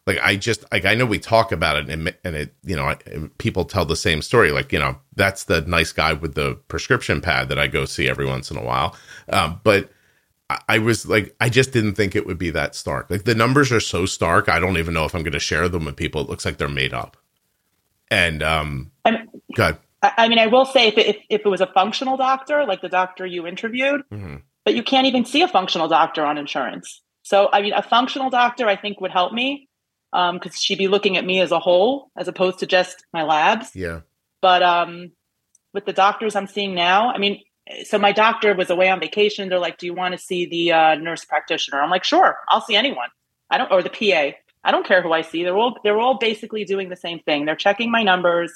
[0.06, 2.94] Like, I just, like, I know we talk about it and, and it, you know,
[3.38, 4.50] people tell the same story.
[4.50, 8.08] Like, you know, that's the nice guy with the prescription pad that I go see
[8.08, 8.96] every once in a while.
[9.30, 9.90] Um, but
[10.50, 13.10] I, was like, I just didn't think it would be that stark.
[13.10, 15.68] Like the numbers are so stark, I don't even know if I'm going to share
[15.68, 16.20] them with people.
[16.22, 17.16] It looks like they're made up.
[18.10, 19.78] And um, I'm, good.
[20.02, 22.82] I mean, I will say if it, if, if it was a functional doctor, like
[22.82, 24.36] the doctor you interviewed, Mm-hmm.
[24.64, 27.00] but you can't even see a functional doctor on insurance.
[27.22, 29.68] So, I mean, a functional doctor I think would help me
[30.12, 33.22] because um, she'd be looking at me as a whole as opposed to just my
[33.22, 33.74] labs.
[33.74, 34.00] Yeah.
[34.42, 35.12] But um,
[35.72, 37.40] with the doctors I'm seeing now, I mean,
[37.84, 39.48] so my doctor was away on vacation.
[39.48, 42.60] They're like, "Do you want to see the uh, nurse practitioner?" I'm like, "Sure, I'll
[42.60, 43.08] see anyone."
[43.50, 44.36] I don't, or the PA.
[44.66, 45.44] I don't care who I see.
[45.44, 47.44] They're all they're all basically doing the same thing.
[47.44, 48.52] They're checking my numbers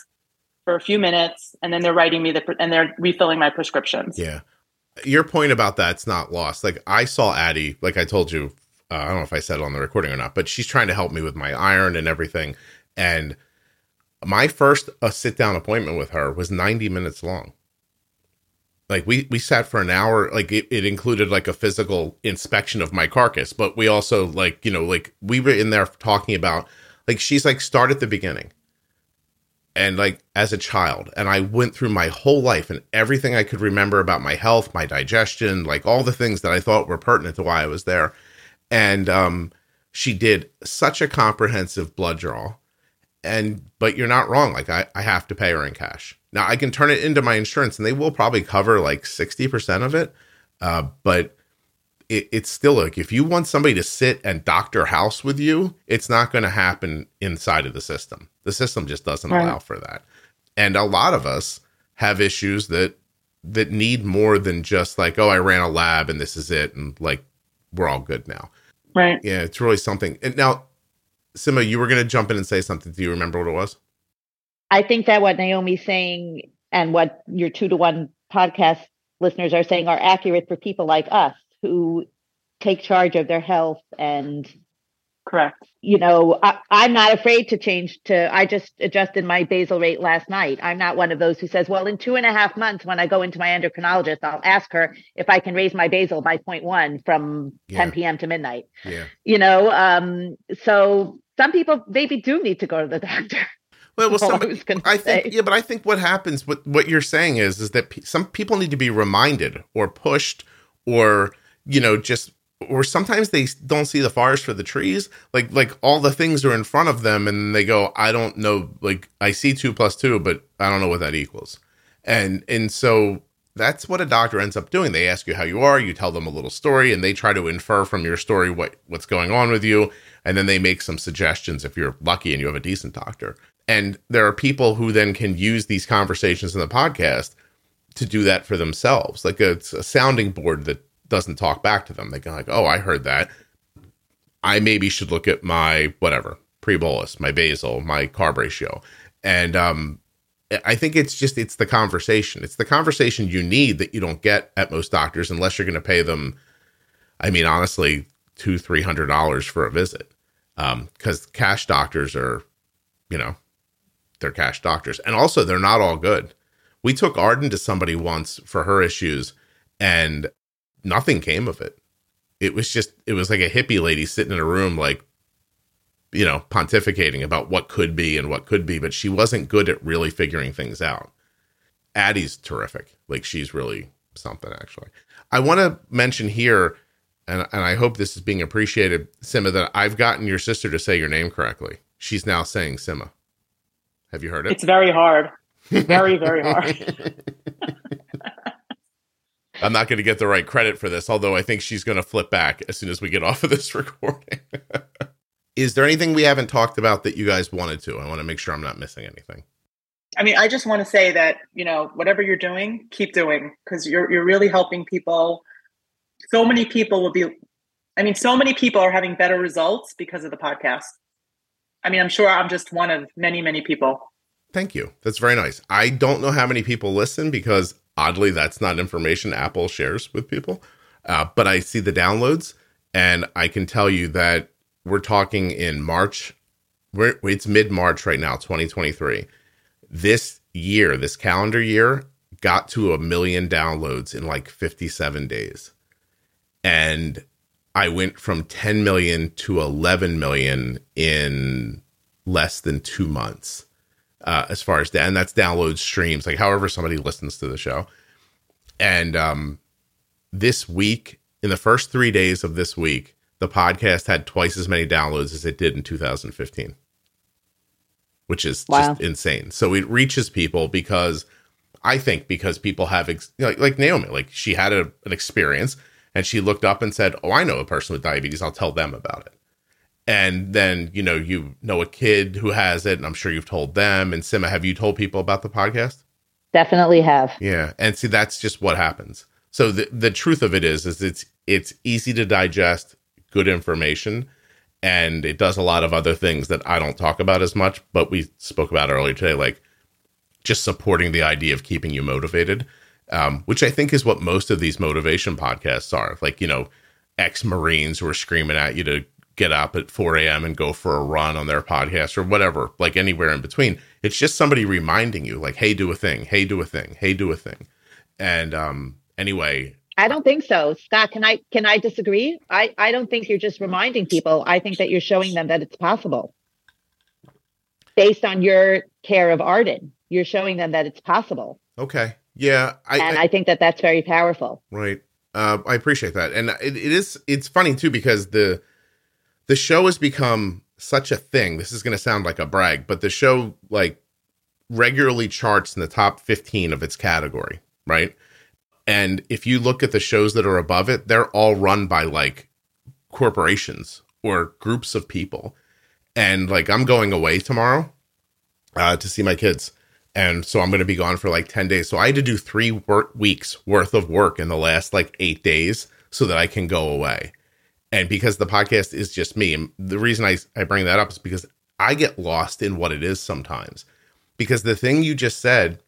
[0.65, 4.19] for a few minutes, and then they're writing me the and they're refilling my prescriptions.
[4.19, 4.41] Yeah.
[5.05, 6.65] Your point about that's not lost.
[6.65, 8.53] Like I saw Addie, like I told you,
[8.91, 10.67] uh, I don't know if I said it on the recording or not, but she's
[10.67, 12.57] trying to help me with my iron and everything.
[12.97, 13.37] And
[14.25, 17.53] my first uh, sit down appointment with her was 90 minutes long.
[18.89, 20.31] Like we we sat for an hour.
[20.33, 24.65] Like it, it included like a physical inspection of my carcass, but we also like
[24.65, 26.67] you know like we were in there talking about
[27.07, 28.53] like she's like start at the beginning
[29.79, 33.45] and like as a child and i went through my whole life and everything i
[33.45, 36.99] could remember about my health my digestion like all the things that i thought were
[36.99, 38.13] pertinent to why i was there
[38.71, 39.53] and um
[39.93, 42.55] she did such a comprehensive blood draw
[43.23, 46.47] and but you're not wrong like i, I have to pay her in cash now
[46.47, 49.95] i can turn it into my insurance and they will probably cover like 60% of
[49.95, 50.13] it
[50.61, 51.37] uh, but
[52.09, 55.75] it, it's still like if you want somebody to sit and doctor house with you,
[55.87, 58.29] it's not going to happen inside of the system.
[58.45, 59.43] The system just doesn't Right.
[59.43, 60.03] allow for that.
[60.57, 61.61] And a lot of us
[61.95, 62.95] have issues that
[63.45, 66.75] that need more than just like, oh, I ran a lab and this is it,
[66.75, 67.23] and like
[67.73, 68.51] we're all good now.
[68.95, 69.21] Right.
[69.23, 70.19] Yeah, it's really something.
[70.23, 70.65] And now,
[71.37, 72.91] Sima, you were going to jump in and say something.
[72.93, 73.77] Do you remember what it was?
[74.71, 78.81] I think that what Naomi's saying and what your two to one podcast
[79.21, 82.05] listeners are saying are accurate for people like us who
[82.61, 84.49] take charge of their health and
[85.27, 85.63] Correct.
[85.83, 90.01] you know I, i'm not afraid to change to i just adjusted my basal rate
[90.01, 92.57] last night i'm not one of those who says well in two and a half
[92.57, 95.89] months when i go into my endocrinologist i'll ask her if i can raise my
[95.89, 97.79] basal by 0.1 from Yeah.
[97.79, 99.05] 10 p.m to midnight Yeah.
[99.23, 103.47] you know um so some people maybe do need to go to the doctor
[103.99, 104.43] Well, well All
[104.85, 107.71] I I think, yeah, but I think what happens, what what you're saying is, is
[107.71, 110.45] that pe- some people need to be reminded or pushed,
[110.87, 111.33] or
[111.67, 112.31] you know, just
[112.69, 115.09] or sometimes they don't see the forest for the trees.
[115.35, 118.37] Like like all the things are in front of them, and they go, I don't
[118.37, 118.71] know.
[118.81, 121.59] Like I see two plus two, but I don't know what that equals.
[122.05, 123.23] And and so
[123.57, 124.93] that's what a doctor ends up doing.
[124.93, 127.33] They ask you how you are, you tell them a little story, and they try
[127.33, 129.91] to infer from your story what what's going on with you,
[130.25, 133.35] and then they make some suggestions if you're lucky and you have a decent doctor.
[133.69, 137.35] And there are people who then can use these conversations in the podcast
[137.95, 139.25] to do that for themselves.
[139.25, 142.11] Like it's a sounding board that doesn't talk back to them.
[142.11, 143.31] They go like, "Oh, I heard that.
[144.43, 148.81] I maybe should look at my whatever pre-bolus, my basal, my carb ratio."
[149.23, 150.01] And um,
[150.65, 152.43] I think it's just it's the conversation.
[152.43, 155.75] It's the conversation you need that you don't get at most doctors unless you're going
[155.75, 156.37] to pay them.
[157.21, 158.07] I mean, honestly,
[158.37, 160.13] two three hundred dollars for a visit,
[160.57, 162.43] because cash doctors are,
[163.11, 163.37] you know,
[164.21, 166.35] they're cash doctors, and also they're not all good.
[166.83, 169.33] We took Arden to somebody once for her issues,
[169.81, 170.31] and
[170.85, 171.79] nothing came of it.
[172.41, 175.05] It was just it was like a hippie lady sitting in a room, like
[176.13, 179.69] you know, pontificating about what could be and what could be, but she wasn't good
[179.69, 181.11] at really figuring things out.
[181.95, 182.97] Addie's terrific.
[183.09, 184.89] Like she's really something actually.
[185.31, 186.77] I want to mention here,
[187.27, 190.79] and, and I hope this is being appreciated, Sima, that I've gotten your sister to
[190.79, 191.79] say your name correctly.
[191.99, 193.11] She's now saying Sima.
[194.13, 194.53] Have you heard it?
[194.53, 195.31] It's very hard.
[195.71, 197.23] Very, very hard.
[199.63, 201.97] I'm not going to get the right credit for this, although I think she's going
[201.97, 204.41] to flip back as soon as we get off of this recording.
[205.57, 207.99] Is there anything we haven't talked about that you guys wanted to?
[207.99, 209.43] I want to make sure I'm not missing anything.
[210.17, 213.55] I mean, I just want to say that, you know, whatever you're doing, keep doing
[213.65, 215.43] because you're you're really helping people.
[216.31, 217.25] So many people will be
[217.97, 220.85] I mean, so many people are having better results because of the podcast.
[221.89, 224.13] I mean, I'm sure I'm just one of many, many people.
[224.53, 224.93] Thank you.
[225.01, 225.63] That's very nice.
[225.71, 230.29] I don't know how many people listen because oddly, that's not information Apple shares with
[230.29, 230.63] people.
[231.07, 232.53] Uh, but I see the downloads,
[232.93, 234.51] and I can tell you that
[234.85, 236.37] we're talking in March.
[236.93, 239.25] We're, it's mid March right now, 2023.
[239.91, 242.05] This year, this calendar year,
[242.43, 245.73] got to a million downloads in like 57 days.
[246.63, 247.25] And
[247.75, 251.83] I went from 10 million to 11 million in
[252.27, 253.67] less than two months
[254.25, 257.57] uh, as far as that, and that's download streams, like however somebody listens to the
[257.57, 257.87] show.
[258.81, 259.59] And um,
[260.33, 264.69] this week in the first three days of this week, the podcast had twice as
[264.69, 266.75] many downloads as it did in 2015,
[268.27, 268.81] which is Wow.
[268.89, 269.51] just insane.
[269.53, 271.25] So it reaches people because
[271.83, 275.77] I think because people have, ex- like, like Naomi, like she had a, an experience
[276.19, 278.43] and she looked up and said, Oh, I know a person with diabetes.
[278.43, 279.35] I'll tell them about it.
[280.05, 283.49] And then, you know, you know a kid who has it, and I'm sure you've
[283.49, 284.13] told them.
[284.13, 286.03] And Sima, have you told people about the podcast?
[286.53, 287.37] Definitely have.
[287.41, 289.27] Yeah, and see that's just what happens.
[289.53, 292.97] So the the truth of it is is it's it's easy to digest
[293.31, 294.29] good information
[294.83, 297.81] and it does a lot of other things that I don't talk about as much,
[297.93, 299.63] but we spoke about earlier today like
[300.43, 302.67] just supporting the idea of keeping you motivated,
[303.11, 306.19] um, which I think is what most of these motivation podcasts are.
[306.21, 306.69] Like, you know,
[307.19, 309.05] ex Marines who are screaming at you to
[309.37, 310.45] get up at 4 a.m.
[310.45, 313.81] and go for a run on their podcast or whatever, like anywhere in between.
[314.03, 317.15] It's just somebody reminding you, like, hey, do a thing, hey, do a thing, hey,
[317.15, 317.69] do a thing.
[318.19, 320.75] And um, anyway, I don't think so.
[320.75, 322.39] Scott, can I can I disagree?
[322.49, 324.45] I, I don't think you're just reminding people.
[324.47, 326.35] I think that you're showing them that it's possible.
[327.97, 331.61] Based on your care of Arden, you're showing them that it's possible.
[331.79, 332.15] okay.
[332.39, 332.75] Yeah.
[332.87, 334.63] I, and I- I, think that that's very powerful.
[334.71, 335.03] Right.
[335.35, 337.21] Uh, I appreciate that, and it, it is.
[337.27, 338.63] It's funny too because the
[339.47, 341.59] the show has become such a thing.
[341.59, 344.03] This is going to sound like a brag, but the show like
[344.71, 348.17] regularly charts in the top fifteen of its category, right?
[348.87, 352.05] And if you look at the shows that are above it, they're all run by
[352.05, 352.49] like
[353.13, 355.55] corporations or groups of people.
[356.17, 357.93] And like I'm going away tomorrow
[358.75, 359.73] uh, to see my kids.
[360.19, 361.89] And so I'm going to be gone for like 10 days.
[361.89, 365.15] So I had to do three work weeks worth of work in the last like
[365.21, 367.31] eight days so that I can go away.
[367.93, 371.19] And because the podcast is just me, the reason I, I bring that up is
[371.19, 371.47] because
[371.79, 373.85] I get lost in what it is sometimes.
[374.37, 375.79] Because the thing you just said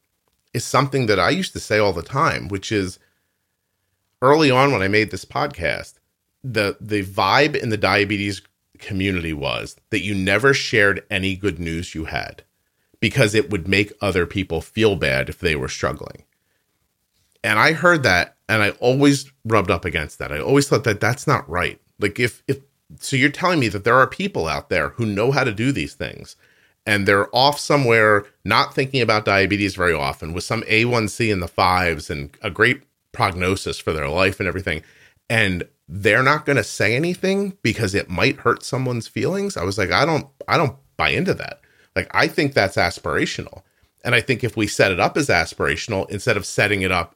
[0.54, 3.00] is something that I used to say all the time, which is
[4.22, 5.94] early on when I made this podcast,
[6.44, 8.42] the the vibe in the diabetes
[8.78, 12.44] community was that you never shared any good news you had
[13.00, 16.24] because it would make other people feel bad if they were struggling.
[17.42, 20.32] And I heard that and I always rubbed up against that.
[20.32, 21.80] I always thought that that's not right.
[21.98, 22.58] Like if if
[22.98, 25.72] so you're telling me that there are people out there who know how to do
[25.72, 26.36] these things
[26.84, 31.48] and they're off somewhere not thinking about diabetes very often with some A1C in the
[31.48, 32.82] fives and a great
[33.12, 34.82] prognosis for their life and everything
[35.28, 39.56] and they're not going to say anything because it might hurt someone's feelings.
[39.56, 41.60] I was like I don't I don't buy into that.
[42.00, 43.62] Like I think that's aspirational.
[44.02, 47.14] And I think if we set it up as aspirational instead of setting it up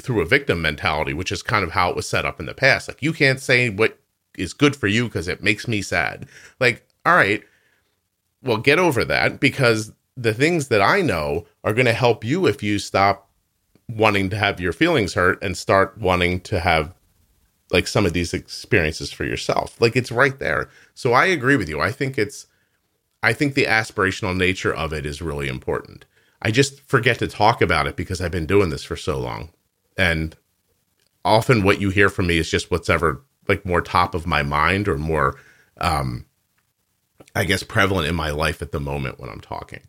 [0.00, 2.54] through a victim mentality, which is kind of how it was set up in the
[2.54, 2.88] past.
[2.88, 3.98] Like you can't say what
[4.36, 6.26] is good for you because it makes me sad.
[6.58, 7.42] Like, all right,
[8.42, 12.46] well, get over that because the things that I know are going to help you
[12.46, 13.30] if you stop
[13.88, 16.92] wanting to have your feelings hurt and start wanting to have
[17.70, 19.80] like some of these experiences for yourself.
[19.80, 20.68] Like it's right there.
[20.94, 21.80] So I agree with you.
[21.80, 22.46] I think it's
[23.22, 26.04] I think the aspirational nature of it is really important.
[26.40, 29.50] I just forget to talk about it because I've been doing this for so long.
[29.96, 30.36] And
[31.24, 34.42] often what you hear from me is just what's ever like more top of my
[34.42, 35.36] mind or more
[35.80, 36.26] um
[37.34, 39.82] I guess prevalent in my life at the moment when I'm talking.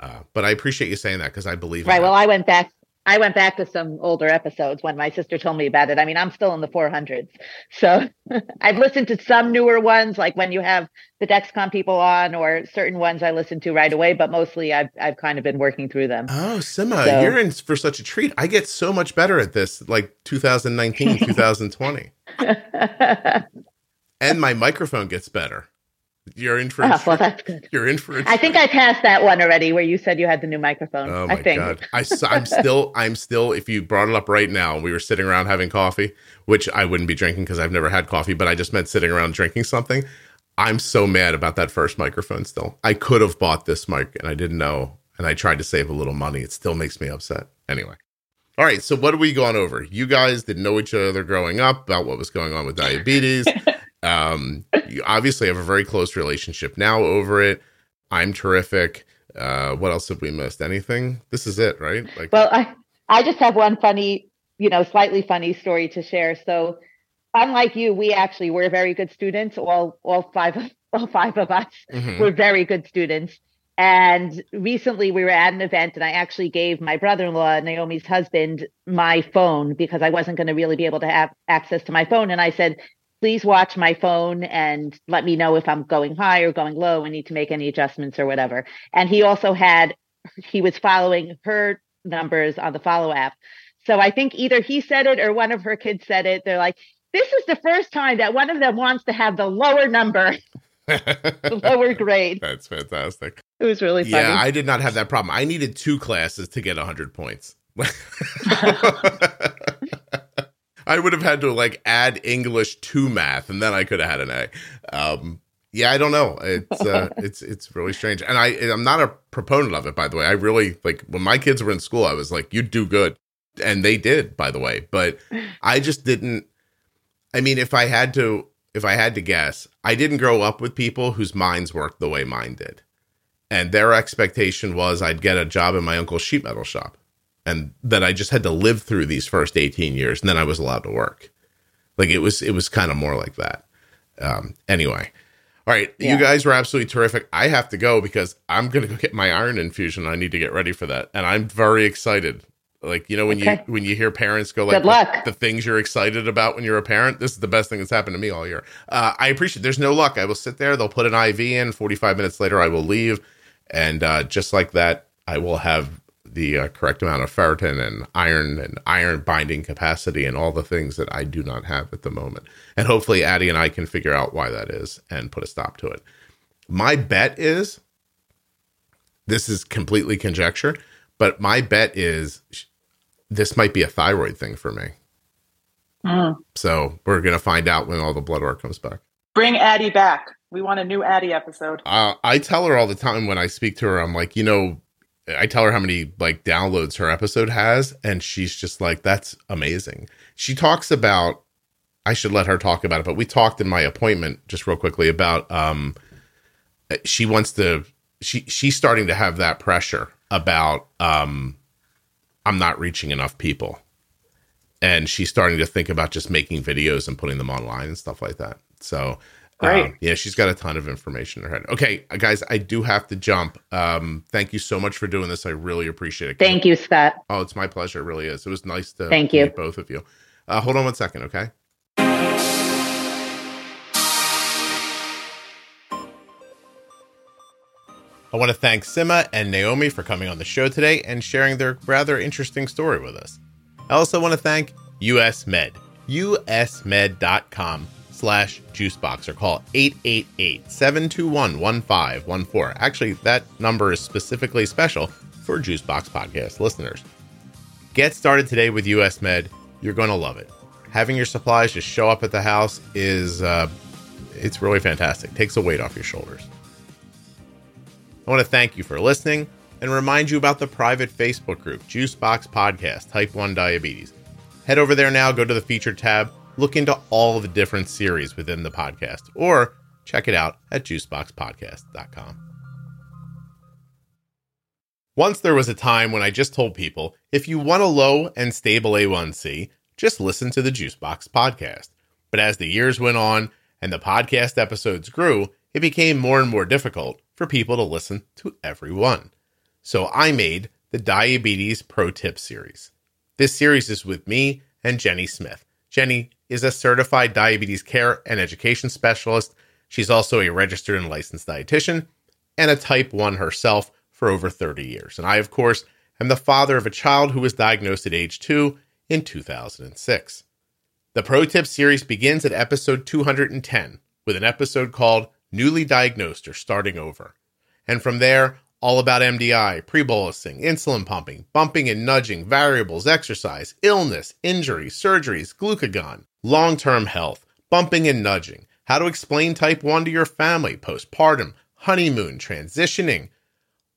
[0.00, 2.02] Uh, but I appreciate you saying that because I believe Right.
[2.02, 2.72] Well, I went back.
[3.06, 5.98] I went back to some older episodes when my sister told me about it.
[5.98, 7.28] I mean, I'm still in the 400s,
[7.70, 8.08] so
[8.60, 10.88] I've listened to some newer ones, like when you have
[11.20, 14.14] the Dexcom people on, or certain ones I listen to right away.
[14.14, 16.26] But mostly, I've I've kind of been working through them.
[16.30, 18.32] Oh, Sima, So- you're in for such a treat.
[18.38, 22.10] I get so much better at this, like 2019, 2020.
[24.20, 25.68] And my microphone gets better.
[26.34, 27.68] You're in for Oh, well, that's good.
[27.70, 28.56] You're in for I think.
[28.56, 31.10] I passed that one already, where you said you had the new microphone.
[31.10, 31.58] Oh my I think.
[31.58, 31.86] god!
[31.92, 31.98] I,
[32.34, 33.52] am still, I'm still.
[33.52, 36.12] If you brought it up right now, we were sitting around having coffee,
[36.46, 39.10] which I wouldn't be drinking because I've never had coffee, but I just meant sitting
[39.10, 40.02] around drinking something.
[40.56, 42.46] I'm so mad about that first microphone.
[42.46, 45.64] Still, I could have bought this mic and I didn't know, and I tried to
[45.64, 46.40] save a little money.
[46.40, 47.48] It still makes me upset.
[47.68, 47.96] Anyway,
[48.56, 48.82] all right.
[48.82, 49.82] So what have we gone over?
[49.82, 53.46] You guys didn't know each other growing up about what was going on with diabetes.
[54.04, 57.62] Um, you obviously have a very close relationship now over it.
[58.10, 59.06] I'm terrific.
[59.34, 60.62] Uh, what else have we missed?
[60.62, 61.20] Anything?
[61.30, 62.04] This is it, right?
[62.16, 62.74] Like, Well, I
[63.08, 64.28] I just have one funny,
[64.58, 66.36] you know, slightly funny story to share.
[66.46, 66.78] So,
[67.34, 69.58] unlike you, we actually were very good students.
[69.58, 72.20] All all five of all five of us mhm.
[72.20, 73.38] were very good students.
[73.76, 78.68] And recently we were at an event and I actually gave my brother-in-law, Naomi's husband,
[78.86, 82.04] my phone because I wasn't going to really be able to have access to my
[82.04, 82.30] phone.
[82.30, 82.76] And I said,
[83.24, 87.04] please watch my phone and let me know if I'm going high or going low
[87.04, 88.66] and need to make any adjustments or whatever.
[88.92, 89.96] And he also had,
[90.36, 93.32] he was following her numbers on the follow app.
[93.86, 96.42] So I think either he said it or one of her kids said it.
[96.44, 96.76] They're like,
[97.14, 100.36] this is the first time that one of them wants to have the lower number,
[100.86, 102.40] the lower grade.
[102.42, 103.40] That's fantastic.
[103.58, 104.22] It was really funny.
[104.22, 105.34] Yeah, I did not have that problem.
[105.34, 107.56] I needed two classes to get 100 points.
[110.86, 114.10] I would have had to like add English to math, and then I could have
[114.10, 114.48] had an A.
[114.96, 115.40] Um,
[115.72, 116.38] yeah, I don't know.
[116.40, 119.96] It's uh, it's it's really strange, and I I'm not a proponent of it.
[119.96, 122.04] By the way, I really like when my kids were in school.
[122.04, 123.18] I was like, "You do good,"
[123.62, 124.36] and they did.
[124.36, 125.18] By the way, but
[125.62, 126.46] I just didn't.
[127.34, 130.60] I mean, if I had to, if I had to guess, I didn't grow up
[130.60, 132.82] with people whose minds worked the way mine did,
[133.50, 136.96] and their expectation was I'd get a job in my uncle's sheet metal shop
[137.46, 140.44] and that I just had to live through these first 18 years and then I
[140.44, 141.32] was allowed to work.
[141.96, 143.66] Like it was it was kind of more like that.
[144.20, 145.10] Um anyway.
[145.66, 146.12] All right, yeah.
[146.12, 147.26] you guys were absolutely terrific.
[147.32, 150.06] I have to go because I'm going to go get my iron infusion.
[150.06, 151.08] I need to get ready for that.
[151.14, 152.44] And I'm very excited.
[152.82, 153.64] Like, you know when okay.
[153.66, 156.76] you when you hear parents go like the, the, things you're excited about when you're
[156.76, 158.62] a parent, this is the best thing that's happened to me all year.
[158.90, 160.18] Uh, I appreciate there's no luck.
[160.18, 163.20] I will sit there, they'll put an IV in, 45 minutes later I will leave
[163.70, 166.00] and uh, just like that I will have
[166.34, 170.62] the uh, correct amount of ferritin and iron and iron binding capacity and all the
[170.62, 172.46] things that I do not have at the moment.
[172.76, 175.76] And hopefully, Addie and I can figure out why that is and put a stop
[175.78, 176.02] to it.
[176.68, 177.80] My bet is
[179.26, 180.76] this is completely conjecture,
[181.18, 182.42] but my bet is
[183.30, 184.88] this might be a thyroid thing for me.
[186.04, 186.36] Mm.
[186.54, 189.00] So we're going to find out when all the blood work comes back.
[189.34, 190.26] Bring Addie back.
[190.50, 191.82] We want a new Addie episode.
[191.86, 194.44] Uh, I tell her all the time when I speak to her, I'm like, you
[194.44, 194.80] know,
[195.26, 199.36] I tell her how many like downloads her episode has, and she's just like, "That's
[199.48, 201.42] amazing." She talks about.
[202.06, 204.76] I should let her talk about it, but we talked in my appointment just real
[204.76, 205.50] quickly about.
[205.50, 205.94] Um,
[207.04, 207.84] she wants to.
[208.20, 210.88] She she's starting to have that pressure about.
[211.00, 211.56] Um,
[212.44, 213.78] I'm not reaching enough people,
[214.82, 218.20] and she's starting to think about just making videos and putting them online and stuff
[218.20, 218.58] like that.
[218.80, 219.18] So
[219.64, 219.86] Great.
[219.86, 221.66] Um, yeah, she's got a ton of information in her head.
[221.68, 223.58] Okay, guys, I do have to jump.
[223.72, 225.46] Um, thank you so much for doing this.
[225.46, 226.38] I really appreciate it.
[226.38, 227.14] Thank you, Scott.
[227.30, 228.00] Oh, it's my pleasure.
[228.00, 228.46] It really is.
[228.46, 230.04] It was nice to thank you both of you.
[230.46, 231.50] Uh, hold on one second, okay?
[238.34, 241.56] I want to thank Sima and Naomi for coming on the show today and sharing
[241.56, 243.38] their rather interesting story with us.
[243.88, 245.72] I also want to thank US Med,
[246.08, 252.72] usmed.com slash juicebox or call 888-721-1514.
[252.76, 255.08] Actually, that number is specifically special
[255.44, 257.02] for Juicebox podcast listeners.
[257.92, 259.50] Get started today with US Med.
[259.80, 260.48] You're going to love it.
[260.90, 263.68] Having your supplies just show up at the house is uh,
[264.34, 265.34] it's really fantastic.
[265.34, 266.46] Takes a weight off your shoulders.
[268.26, 269.48] I want to thank you for listening
[269.80, 274.12] and remind you about the private Facebook group, Juicebox Podcast Type 1 Diabetes.
[274.66, 278.36] Head over there now, go to the featured tab, look into all the different series
[278.36, 279.74] within the podcast or
[280.04, 282.40] check it out at juiceboxpodcast.com.
[285.16, 288.30] Once there was a time when I just told people if you want a low
[288.36, 291.90] and stable A1C, just listen to the Juicebox podcast.
[292.30, 293.50] But as the years went on
[293.80, 298.24] and the podcast episodes grew, it became more and more difficult for people to listen
[298.36, 299.30] to every one.
[299.82, 302.90] So I made the Diabetes Pro Tip series.
[303.36, 305.64] This series is with me and Jenny Smith.
[305.90, 309.54] Jenny is a certified diabetes care and education specialist.
[309.88, 312.06] She's also a registered and licensed dietitian
[312.56, 315.18] and a type 1 herself for over 30 years.
[315.18, 315.84] And I, of course,
[316.20, 320.44] am the father of a child who was diagnosed at age 2 in 2006.
[321.14, 326.54] The Pro Tip series begins at episode 210 with an episode called Newly Diagnosed or
[326.54, 327.34] Starting Over.
[327.86, 333.74] And from there, all about MDI, pre bolusing, insulin pumping, bumping and nudging, variables, exercise,
[333.82, 340.04] illness, injury, surgeries, glucagon, long term health, bumping and nudging, how to explain type 1
[340.04, 343.30] to your family, postpartum, honeymoon, transitioning,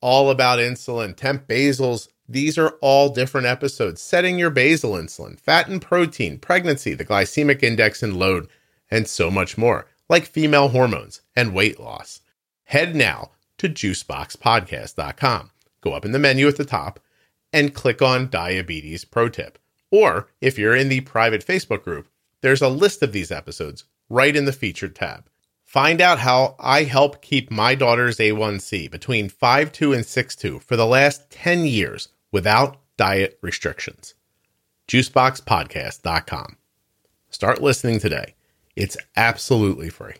[0.01, 2.07] all about insulin, temp basals.
[2.27, 4.01] These are all different episodes.
[4.01, 8.47] Setting your basal insulin, fat and protein, pregnancy, the glycemic index and load,
[8.89, 12.21] and so much more, like female hormones and weight loss.
[12.65, 15.51] Head now to juiceboxpodcast.com.
[15.81, 16.99] Go up in the menu at the top
[17.51, 19.57] and click on Diabetes Pro Tip.
[19.89, 22.07] Or if you're in the private Facebook group,
[22.41, 25.25] there's a list of these episodes right in the featured tab.
[25.63, 30.85] Find out how I help keep my daughter's A1C between 5.2 and 6.2 for the
[30.85, 34.13] last 10 years without diet restrictions.
[34.87, 36.57] JuiceBoxPodcast.com.
[37.29, 38.35] Start listening today.
[38.75, 40.15] It's absolutely free.